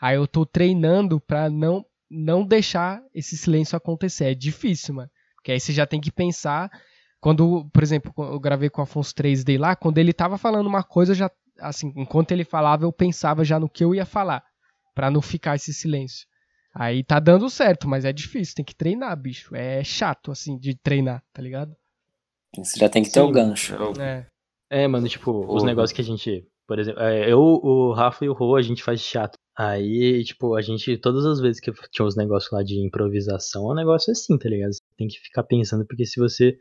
aí 0.00 0.14
eu 0.14 0.28
tô 0.28 0.46
treinando 0.46 1.20
pra 1.20 1.50
não, 1.50 1.84
não 2.08 2.46
deixar 2.46 3.02
esse 3.12 3.36
silêncio 3.36 3.76
acontecer. 3.76 4.26
É 4.26 4.34
difícil, 4.34 4.94
mano. 4.94 5.10
Porque 5.34 5.50
aí 5.50 5.58
você 5.58 5.72
já 5.72 5.84
tem 5.86 6.00
que 6.00 6.12
pensar, 6.12 6.70
quando, 7.20 7.68
por 7.72 7.82
exemplo, 7.82 8.12
eu 8.16 8.38
gravei 8.38 8.70
com 8.70 8.80
o 8.80 8.84
Afonso 8.84 9.12
3D 9.14 9.58
lá, 9.58 9.74
quando 9.74 9.98
ele 9.98 10.12
tava 10.12 10.38
falando 10.38 10.68
uma 10.68 10.84
coisa, 10.84 11.14
já, 11.14 11.28
assim, 11.58 11.92
enquanto 11.96 12.30
ele 12.30 12.44
falava, 12.44 12.84
eu 12.84 12.92
pensava 12.92 13.44
já 13.44 13.58
no 13.58 13.68
que 13.68 13.82
eu 13.82 13.92
ia 13.92 14.06
falar, 14.06 14.44
pra 14.94 15.10
não 15.10 15.20
ficar 15.20 15.56
esse 15.56 15.74
silêncio. 15.74 16.26
Aí 16.78 17.02
tá 17.02 17.18
dando 17.18 17.48
certo, 17.48 17.88
mas 17.88 18.04
é 18.04 18.12
difícil, 18.12 18.54
tem 18.54 18.64
que 18.64 18.74
treinar, 18.74 19.16
bicho. 19.16 19.54
É 19.56 19.82
chato, 19.82 20.30
assim, 20.30 20.58
de 20.58 20.74
treinar, 20.74 21.22
tá 21.32 21.40
ligado? 21.40 21.74
Você 22.56 22.78
já 22.78 22.88
tem 22.88 23.02
que 23.02 23.10
ter 23.10 23.20
Sim, 23.20 23.26
o 23.26 23.32
gancho. 23.32 23.74
É. 24.00 24.26
É, 24.70 24.86
mano, 24.86 25.08
tipo, 25.08 25.30
os 25.52 25.62
negócios 25.62 25.92
que 25.94 26.02
a 26.02 26.04
gente. 26.04 26.46
Por 26.66 26.78
exemplo, 26.78 27.00
é, 27.00 27.32
eu, 27.32 27.38
o 27.40 27.92
Rafa 27.92 28.24
e 28.24 28.28
o 28.28 28.32
Rô, 28.32 28.56
a 28.56 28.62
gente 28.62 28.82
faz 28.82 29.02
teatro. 29.02 29.38
Aí, 29.56 30.22
tipo, 30.24 30.54
a 30.54 30.60
gente, 30.60 30.98
todas 30.98 31.24
as 31.24 31.40
vezes 31.40 31.60
que 31.60 31.72
tinha 31.90 32.04
os 32.04 32.16
negócios 32.16 32.50
lá 32.52 32.62
de 32.62 32.78
improvisação, 32.84 33.70
é 33.70 33.72
um 33.72 33.76
negócio 33.76 34.10
assim, 34.10 34.36
tá 34.36 34.48
ligado? 34.48 34.72
Você 34.72 34.80
tem 34.98 35.08
que 35.08 35.18
ficar 35.18 35.44
pensando, 35.44 35.86
porque 35.86 36.04
se 36.04 36.18
você 36.20 36.56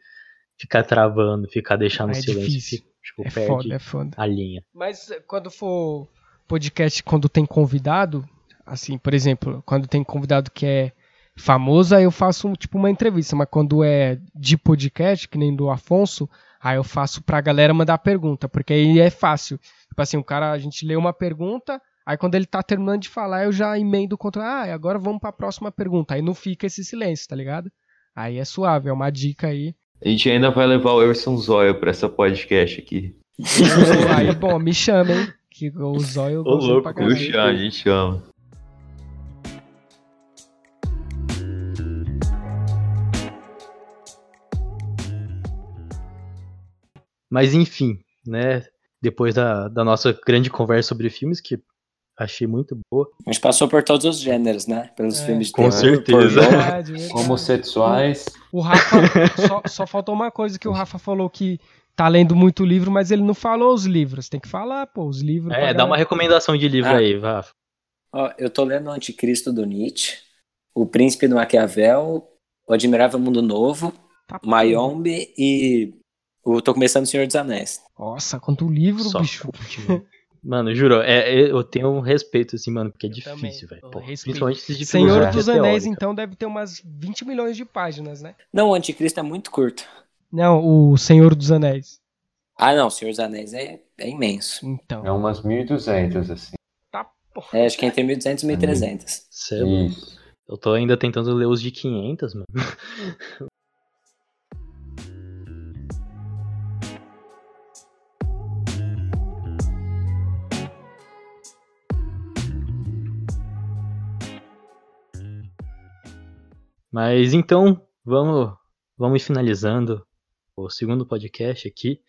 ficar 0.58 0.84
travando, 0.84 1.50
ficar 1.50 1.76
deixando 1.76 2.12
é 2.12 2.14
silêncio, 2.14 2.50
difícil. 2.52 2.78
fica, 2.80 2.90
tipo, 3.04 3.22
É 3.24 3.32
perde 3.32 3.48
foda, 3.48 3.76
é 3.76 3.80
foda. 3.80 4.12
a 4.16 4.26
linha. 4.26 4.64
Mas 4.74 5.12
eh, 5.12 5.20
quando 5.28 5.50
for 5.52 6.08
podcast, 6.48 7.04
quando 7.04 7.28
tem 7.28 7.46
convidado, 7.46 8.24
assim, 8.66 8.98
por 8.98 9.14
exemplo, 9.14 9.62
quando 9.66 9.88
tem 9.88 10.04
convidado 10.04 10.52
que 10.52 10.66
é 10.66 10.92
famoso, 11.38 11.96
aí 11.96 12.04
eu 12.04 12.12
faço 12.12 12.52
tipo 12.54 12.78
uma 12.78 12.90
entrevista, 12.90 13.36
mas 13.36 13.48
quando 13.50 13.84
é 13.84 14.20
de 14.34 14.58
podcast, 14.58 15.28
que 15.28 15.38
nem 15.38 15.56
do 15.56 15.70
Afonso, 15.70 16.30
aí 16.62 16.78
eu 16.78 16.84
faço 16.84 17.22
pra 17.22 17.42
galera 17.42 17.74
mandar 17.74 17.98
pergunta, 17.98 18.48
porque 18.48 18.74
aí 18.74 19.00
é 19.00 19.10
fácil. 19.10 19.58
Tipo 19.90 20.02
assim, 20.02 20.18
o 20.18 20.24
cara, 20.24 20.52
a 20.52 20.58
gente 20.58 20.86
lê 20.86 20.96
uma 20.96 21.14
pergunta, 21.14 21.82
aí 22.06 22.18
quando 22.18 22.36
ele 22.36 22.46
tá 22.46 22.64
terminando 22.64 23.02
de 23.02 23.10
falar, 23.10 23.44
eu 23.44 23.52
já 23.52 23.78
emendo 23.78 24.18
contra, 24.18 24.44
ah, 24.44 24.74
agora 24.74 24.98
vamos 24.98 25.20
pra 25.20 25.32
próxima 25.32 25.72
pergunta. 25.72 26.16
Aí 26.16 26.22
não 26.22 26.34
fica 26.34 26.66
esse 26.66 26.84
silêncio, 26.84 27.28
tá 27.28 27.36
ligado? 27.36 27.70
Aí 28.16 28.38
é 28.38 28.46
suave, 28.46 28.90
é 28.90 28.94
uma 28.94 29.10
dica 29.10 29.48
aí. 29.48 29.76
A 30.04 30.08
gente 30.08 30.30
ainda 30.30 30.52
vai 30.52 30.66
levar 30.68 30.92
o 30.94 31.02
Emerson 31.04 31.36
Zóio 31.38 31.76
pra 31.80 31.90
essa 31.90 32.08
podcast 32.08 32.80
aqui. 32.80 33.16
Aí, 34.16 34.34
bom, 34.34 34.58
me 34.60 34.74
chama, 34.74 35.12
hein? 35.12 35.28
Que 35.50 35.70
o 35.70 36.00
zóio 36.00 36.36
eu 36.36 36.42
Ô, 36.42 36.44
gosto 36.44 36.68
louco, 36.68 36.84
pra 36.84 36.94
caralho. 36.94 37.14
a 37.42 37.56
gente 37.56 37.76
chama. 37.78 38.24
Mas 47.36 47.54
enfim, 47.54 48.00
né? 48.26 48.64
Depois 49.02 49.36
da, 49.36 49.68
da 49.68 49.84
nossa 49.84 50.18
grande 50.26 50.50
conversa 50.50 50.88
sobre 50.90 51.10
filmes, 51.10 51.42
que 51.42 51.60
achei 52.18 52.48
muito 52.48 52.80
boa. 52.90 53.10
A 53.28 53.32
gente 53.34 53.42
passou 53.42 53.68
por 53.68 53.84
todos 53.84 54.06
os 54.06 54.20
gêneros, 54.20 54.68
né? 54.68 54.90
Pelos 54.96 55.20
É. 55.20 55.26
filmes 55.26 55.48
de 55.48 55.54
Com 55.54 55.70
terror, 55.70 55.74
certeza. 55.82 56.42
pornô. 56.42 57.20
Homossexuais. 57.20 58.26
O 58.54 58.62
Rafa, 58.62 58.98
só, 59.48 59.62
só 59.68 59.86
faltou 59.88 60.16
uma 60.16 60.32
coisa 60.32 60.58
que 60.58 60.68
o 60.68 60.72
Rafa 60.72 60.98
falou 60.98 61.30
que 61.30 61.60
tá 61.94 62.08
lendo 62.08 62.34
muito 62.36 62.64
livro, 62.64 62.90
mas 62.90 63.12
ele 63.12 63.22
não 63.22 63.34
falou 63.34 63.74
os 63.74 63.86
livros. 63.86 64.30
Tem 64.30 64.40
que 64.40 64.48
falar, 64.48 64.88
pô, 64.88 65.06
os 65.06 65.22
livros. 65.22 65.54
É, 65.54 65.74
dá 65.74 65.84
uma 65.86 65.98
recomendação 65.98 66.56
de 66.58 66.68
livro 66.70 66.90
Ah. 66.92 66.98
aí, 66.98 67.20
Rafa. 67.20 67.52
Ó, 68.14 68.32
eu 68.38 68.50
tô 68.50 68.64
lendo 68.64 68.88
o 68.88 68.92
Anticristo 68.94 69.52
do 69.52 69.66
Nietzsche, 69.66 70.18
O 70.74 70.86
Príncipe 70.86 71.28
do 71.28 71.36
Maquiavel, 71.36 72.26
O 72.68 72.74
Admirável 72.74 73.20
Mundo 73.20 73.42
Novo, 73.42 73.94
Tá. 74.28 74.40
Mayombe 74.44 75.34
e 75.38 75.94
eu 76.46 76.62
tô 76.62 76.74
começando 76.74 77.04
O 77.04 77.08
Senhor 77.08 77.26
dos 77.26 77.36
Anéis. 77.36 77.82
Nossa, 77.98 78.40
quanto 78.40 78.68
livro, 78.70 79.04
Só 79.04 79.20
bicho. 79.20 79.50
Mano, 80.48 80.76
juro, 80.76 81.02
é, 81.02 81.32
é- 81.42 81.52
eu 81.52 81.64
tenho 81.64 81.90
um 81.90 82.02
respeito, 82.02 82.56
assim, 82.56 82.70
mano, 82.70 82.92
porque 82.92 83.08
é 83.08 83.10
Eu 83.10 83.14
difícil, 83.14 83.68
velho. 83.68 83.82
eu 83.84 83.90
Pô, 83.90 83.98
respeito. 83.98 84.22
Principalmente 84.26 84.58
esses 84.60 84.78
de 84.78 84.86
Senhor 84.86 85.32
dos 85.32 85.50
Anéis, 85.50 85.84
teórica. 85.84 85.88
então, 85.90 86.14
deve 86.14 86.36
ter 86.36 86.46
umas 86.46 86.80
20 86.86 87.26
milhões 87.26 87.58
de 87.58 87.66
páginas, 87.66 88.22
né? 88.22 88.36
Não, 88.54 88.70
o 88.70 88.76
Anticristo 88.76 89.20
é 89.20 89.24
muito 89.24 89.50
curto. 89.50 89.84
Não, 90.32 90.64
o 90.92 90.96
Senhor 90.98 91.34
dos 91.34 91.52
Anéis. 91.52 92.00
Ah, 92.56 92.76
não, 92.76 92.88
O 92.88 92.92
Senhor 92.92 93.10
dos 93.10 93.20
Anéis 93.20 93.54
é, 93.56 93.82
é 93.98 94.08
imenso. 94.08 94.64
Então. 94.68 95.04
É 95.04 95.12
umas 95.12 95.42
1.200, 95.42 96.30
assim. 96.30 96.54
Tá, 96.92 97.10
porra. 97.34 97.48
É, 97.58 97.66
acho 97.66 97.76
que 97.80 97.84
é 97.86 97.88
entre 97.88 98.04
1.200 98.04 98.44
e 98.44 98.46
1.300. 98.48 99.26
Cê 99.32 99.56
é 99.56 99.64
louco. 99.64 99.86
Isso. 99.94 100.20
Eu 100.48 100.58
tô 100.60 100.74
ainda 100.74 100.96
tentando 100.96 101.34
ler 101.34 101.48
os 101.48 101.60
de 101.60 101.72
500, 101.72 102.36
mano. 102.36 102.46
Mas 116.96 117.34
então, 117.34 117.86
vamos, 118.06 118.56
vamos 118.98 119.22
ir 119.22 119.26
finalizando 119.26 120.08
o 120.56 120.70
segundo 120.70 121.06
podcast 121.06 121.68
aqui. 121.68 122.00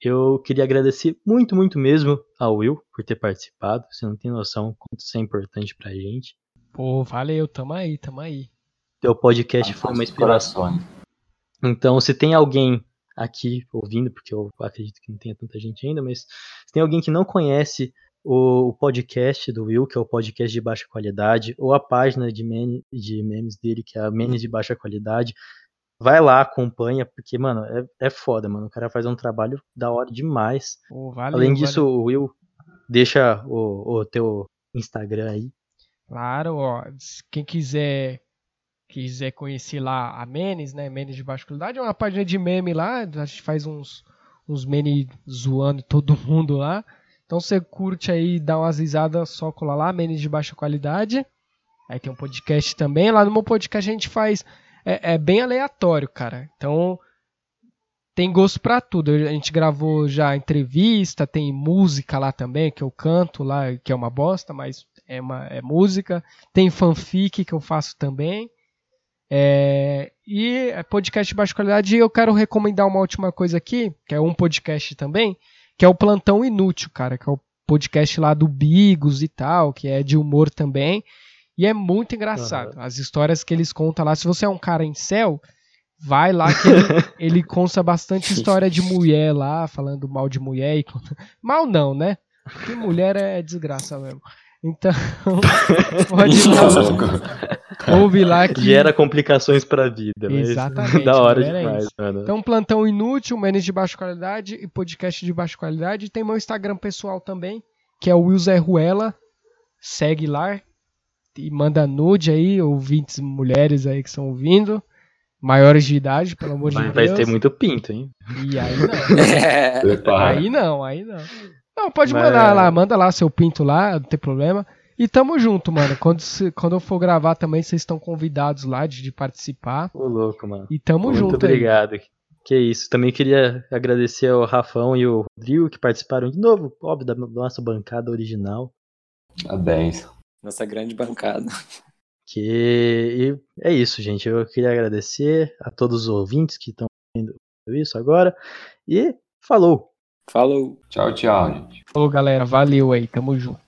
Eu 0.00 0.38
queria 0.38 0.64
agradecer 0.64 1.20
muito, 1.26 1.54
muito 1.54 1.78
mesmo 1.78 2.18
ao 2.40 2.56
Will 2.56 2.82
por 2.90 3.04
ter 3.04 3.16
participado. 3.16 3.84
Você 3.90 4.06
não 4.06 4.16
tem 4.16 4.30
noção 4.30 4.74
quanto 4.78 5.02
isso 5.02 5.18
é 5.18 5.20
importante 5.20 5.74
pra 5.74 5.92
gente. 5.92 6.38
Pô, 6.72 7.04
valeu, 7.04 7.46
tamo 7.46 7.74
aí, 7.74 7.98
tamo 7.98 8.20
aí. 8.20 8.48
Teu 8.98 9.14
podcast 9.14 9.74
foi 9.74 9.92
uma 9.92 10.02
inspiração. 10.02 10.78
Então, 11.62 12.00
se 12.00 12.14
tem 12.14 12.32
alguém 12.32 12.82
aqui 13.14 13.66
ouvindo, 13.70 14.10
porque 14.10 14.32
eu 14.34 14.48
acredito 14.58 15.02
que 15.02 15.12
não 15.12 15.18
tenha 15.18 15.34
tanta 15.34 15.60
gente 15.60 15.86
ainda, 15.86 16.00
mas 16.00 16.20
se 16.20 16.72
tem 16.72 16.80
alguém 16.82 17.02
que 17.02 17.10
não 17.10 17.26
conhece 17.26 17.92
o, 18.24 18.72
podcast 18.72 19.52
do 19.52 19.64
Will, 19.64 19.86
que 19.86 19.98
é 19.98 20.00
o 20.00 20.06
podcast 20.06 20.52
de 20.52 20.60
baixa 20.60 20.86
qualidade, 20.88 21.54
ou 21.58 21.74
a 21.74 21.78
página 21.78 22.32
de, 22.32 22.42
meme, 22.42 22.82
de 22.90 23.22
memes 23.22 23.56
dele, 23.56 23.82
que 23.84 23.98
é 23.98 24.02
a 24.02 24.10
Memes 24.10 24.40
de 24.40 24.48
Baixa 24.48 24.74
Qualidade, 24.74 25.34
vai 26.00 26.20
lá, 26.20 26.40
acompanha, 26.40 27.04
porque, 27.04 27.36
mano, 27.36 27.64
é, 27.66 28.06
é 28.06 28.10
foda, 28.10 28.48
mano. 28.48 28.66
O 28.66 28.70
cara 28.70 28.88
faz 28.88 29.04
um 29.04 29.14
trabalho 29.14 29.60
da 29.76 29.90
hora 29.92 30.10
demais. 30.10 30.78
Pô, 30.88 31.12
valeu. 31.12 31.36
Além 31.36 31.52
disso, 31.52 31.82
valeu. 31.82 31.98
o 31.98 32.04
Will 32.04 32.30
deixa 32.88 33.44
o, 33.46 34.00
o 34.00 34.04
teu 34.06 34.46
Instagram 34.74 35.30
aí. 35.30 35.50
Claro, 36.08 36.56
ó. 36.56 36.84
Quem 37.30 37.44
quiser 37.44 38.22
quiser 38.88 39.32
conhecer 39.32 39.80
lá 39.80 40.20
a 40.20 40.26
Menes, 40.26 40.72
né? 40.72 40.88
Menes 40.88 41.16
de 41.16 41.24
baixa 41.24 41.44
qualidade, 41.44 41.78
é 41.78 41.82
uma 41.82 41.94
página 41.94 42.24
de 42.24 42.38
meme 42.38 42.72
lá. 42.72 43.00
A 43.00 43.24
gente 43.24 43.42
faz 43.42 43.66
uns, 43.66 44.04
uns 44.48 44.64
memes 44.64 45.08
zoando 45.28 45.82
todo 45.82 46.16
mundo 46.24 46.56
lá. 46.56 46.84
Então 47.26 47.40
você 47.40 47.60
curte 47.60 48.12
aí, 48.12 48.38
dá 48.38 48.58
umas 48.58 48.78
risadas, 48.78 49.30
só 49.30 49.50
cola 49.50 49.74
lá, 49.74 49.92
Menes 49.92 50.20
de 50.20 50.28
baixa 50.28 50.54
qualidade. 50.54 51.24
Aí 51.88 51.98
tem 51.98 52.12
um 52.12 52.16
podcast 52.16 52.74
também. 52.76 53.10
Lá 53.10 53.24
no 53.24 53.30
meu 53.30 53.42
podcast 53.42 53.88
a 53.88 53.92
gente 53.92 54.08
faz. 54.08 54.44
É, 54.84 55.14
é 55.14 55.18
bem 55.18 55.40
aleatório, 55.40 56.08
cara. 56.08 56.50
Então 56.56 56.98
tem 58.14 58.32
gosto 58.32 58.60
pra 58.60 58.80
tudo. 58.80 59.10
A 59.10 59.32
gente 59.32 59.52
gravou 59.52 60.08
já 60.08 60.36
entrevista, 60.36 61.26
tem 61.26 61.52
música 61.52 62.18
lá 62.18 62.30
também, 62.30 62.70
que 62.70 62.82
eu 62.82 62.90
canto 62.90 63.42
lá, 63.42 63.76
que 63.82 63.90
é 63.90 63.94
uma 63.94 64.10
bosta, 64.10 64.52
mas 64.52 64.86
é, 65.06 65.20
uma, 65.20 65.46
é 65.46 65.60
música. 65.60 66.22
Tem 66.52 66.70
fanfic 66.70 67.44
que 67.44 67.52
eu 67.52 67.60
faço 67.60 67.96
também. 67.98 68.48
É, 69.30 70.12
e 70.26 70.70
é 70.72 70.82
podcast 70.82 71.28
de 71.28 71.34
baixa 71.34 71.54
qualidade. 71.54 71.96
E 71.96 71.98
eu 71.98 72.08
quero 72.08 72.32
recomendar 72.32 72.86
uma 72.86 73.00
última 73.00 73.32
coisa 73.32 73.56
aqui, 73.56 73.92
que 74.06 74.14
é 74.14 74.20
um 74.20 74.32
podcast 74.32 74.94
também, 74.94 75.36
que 75.78 75.84
é 75.84 75.88
o 75.88 75.94
Plantão 75.94 76.44
Inútil, 76.44 76.90
cara, 76.92 77.18
que 77.18 77.28
é 77.28 77.32
o 77.32 77.40
podcast 77.66 78.20
lá 78.20 78.34
do 78.34 78.46
Bigos 78.46 79.22
e 79.22 79.28
tal, 79.28 79.72
que 79.72 79.88
é 79.88 80.02
de 80.02 80.16
humor 80.16 80.50
também. 80.50 81.02
E 81.56 81.66
é 81.66 81.72
muito 81.72 82.14
engraçado. 82.14 82.78
As 82.78 82.98
histórias 82.98 83.44
que 83.44 83.54
eles 83.54 83.72
contam 83.72 84.04
lá. 84.04 84.14
Se 84.14 84.26
você 84.26 84.44
é 84.44 84.48
um 84.48 84.58
cara 84.58 84.84
em 84.84 84.94
céu, 84.94 85.40
vai 86.00 86.32
lá 86.32 86.52
que 86.52 86.68
ele, 86.68 86.82
ele 87.18 87.42
conta 87.42 87.82
bastante 87.82 88.32
história 88.32 88.68
de 88.68 88.82
mulher 88.82 89.32
lá, 89.32 89.66
falando 89.66 90.08
mal 90.08 90.28
de 90.28 90.40
mulher. 90.40 90.78
E... 90.78 90.84
Mal 91.40 91.66
não, 91.66 91.94
né? 91.94 92.18
Porque 92.44 92.74
mulher 92.74 93.16
é 93.16 93.40
desgraça 93.40 93.98
mesmo. 93.98 94.20
Então, 94.62 94.92
pode 96.08 96.36
ir 96.36 96.48
lá, 96.48 96.68
ouve 98.00 98.24
lá 98.24 98.46
que... 98.48 98.60
Gera 98.62 98.92
complicações 98.92 99.64
pra 99.64 99.88
vida. 99.88 100.28
mas 100.30 100.50
Exatamente, 100.50 101.04
da 101.04 101.20
hora 101.20 101.44
é 101.44 101.60
demais, 101.62 101.84
isso. 101.84 101.92
mano. 101.98 102.22
Então, 102.22 102.42
plantão 102.42 102.86
inútil, 102.86 103.36
menos 103.36 103.64
de 103.64 103.72
baixa 103.72 103.96
qualidade 103.96 104.54
e 104.54 104.66
podcast 104.66 105.24
de 105.24 105.32
baixa 105.32 105.56
qualidade. 105.56 106.10
Tem 106.10 106.24
meu 106.24 106.36
Instagram 106.36 106.76
pessoal 106.76 107.20
também, 107.20 107.62
que 108.00 108.08
é 108.10 108.14
o 108.14 108.20
Will 108.22 108.38
Zé 108.38 108.56
Ruela. 108.56 109.14
Segue 109.80 110.26
lá 110.26 110.60
e 111.36 111.50
manda 111.50 111.86
nude 111.86 112.30
aí, 112.30 112.62
ouvintes 112.62 113.18
mulheres 113.18 113.86
aí 113.86 114.02
que 114.02 114.08
estão 114.08 114.28
ouvindo. 114.28 114.82
Maiores 115.40 115.84
de 115.84 115.94
idade, 115.96 116.34
pelo 116.36 116.54
amor 116.54 116.72
vai, 116.72 116.84
de 116.88 116.90
vai 116.94 117.04
Deus. 117.06 117.18
ter 117.18 117.26
muito 117.26 117.50
pinto, 117.50 117.92
hein? 117.92 118.10
E 118.50 118.58
aí 118.58 118.74
não. 118.78 119.18
É, 119.18 119.80
Prepara. 119.80 120.38
Aí 120.38 120.48
não, 120.48 120.82
aí 120.82 121.04
não. 121.04 121.18
Não, 121.76 121.90
pode 121.90 122.14
Mas- 122.14 122.22
mandar 122.22 122.54
lá, 122.54 122.70
manda 122.70 122.96
lá 122.96 123.12
seu 123.12 123.28
pinto 123.28 123.62
lá, 123.62 123.92
não 123.94 124.00
tem 124.08 124.18
problema. 124.18 124.66
E 124.98 125.08
tamo 125.08 125.38
junto, 125.38 125.72
mano. 125.72 125.96
Quando, 125.98 126.20
se- 126.20 126.52
quando 126.52 126.74
eu 126.76 126.80
for 126.80 126.98
gravar 126.98 127.34
também, 127.34 127.62
vocês 127.62 127.82
estão 127.82 127.98
convidados 127.98 128.64
lá 128.64 128.86
de, 128.86 129.02
de 129.02 129.10
participar. 129.12 129.90
Ô, 129.92 130.06
louco, 130.06 130.46
mano. 130.46 130.66
E 130.70 130.78
tamo 130.78 131.04
Muito 131.06 131.18
junto 131.18 131.46
aí. 131.46 131.52
obrigado. 131.52 131.98
Que 132.44 132.56
isso. 132.56 132.88
Também 132.90 133.10
queria 133.12 133.66
agradecer 133.72 134.28
ao 134.28 134.44
Rafão 134.44 134.96
e 134.96 135.06
o 135.06 135.24
Rodrigo 135.38 135.68
que 135.70 135.78
participaram 135.78 136.30
de 136.30 136.38
novo, 136.38 136.76
óbvio, 136.82 137.06
da 137.06 137.14
nossa 137.14 137.60
bancada 137.62 138.10
original. 138.10 138.70
10. 139.62 140.08
Nossa 140.42 140.64
grande 140.66 140.94
bancada. 140.94 141.46
Que 142.26 142.40
e 143.60 143.66
é 143.66 143.72
isso, 143.72 144.00
gente. 144.00 144.28
Eu 144.28 144.46
queria 144.46 144.70
agradecer 144.70 145.54
a 145.60 145.70
todos 145.70 146.02
os 146.02 146.08
ouvintes 146.08 146.56
que 146.58 146.70
estão 146.70 146.86
vendo 147.16 147.34
isso 147.68 147.96
agora. 147.98 148.36
E 148.86 149.14
falou! 149.46 149.90
Falou. 150.30 150.80
Tchau, 150.88 151.14
tchau, 151.14 151.52
gente. 151.52 151.82
Falou, 151.92 152.08
galera. 152.08 152.44
Valeu 152.44 152.92
aí. 152.92 153.06
Tamo 153.06 153.38
junto. 153.38 153.60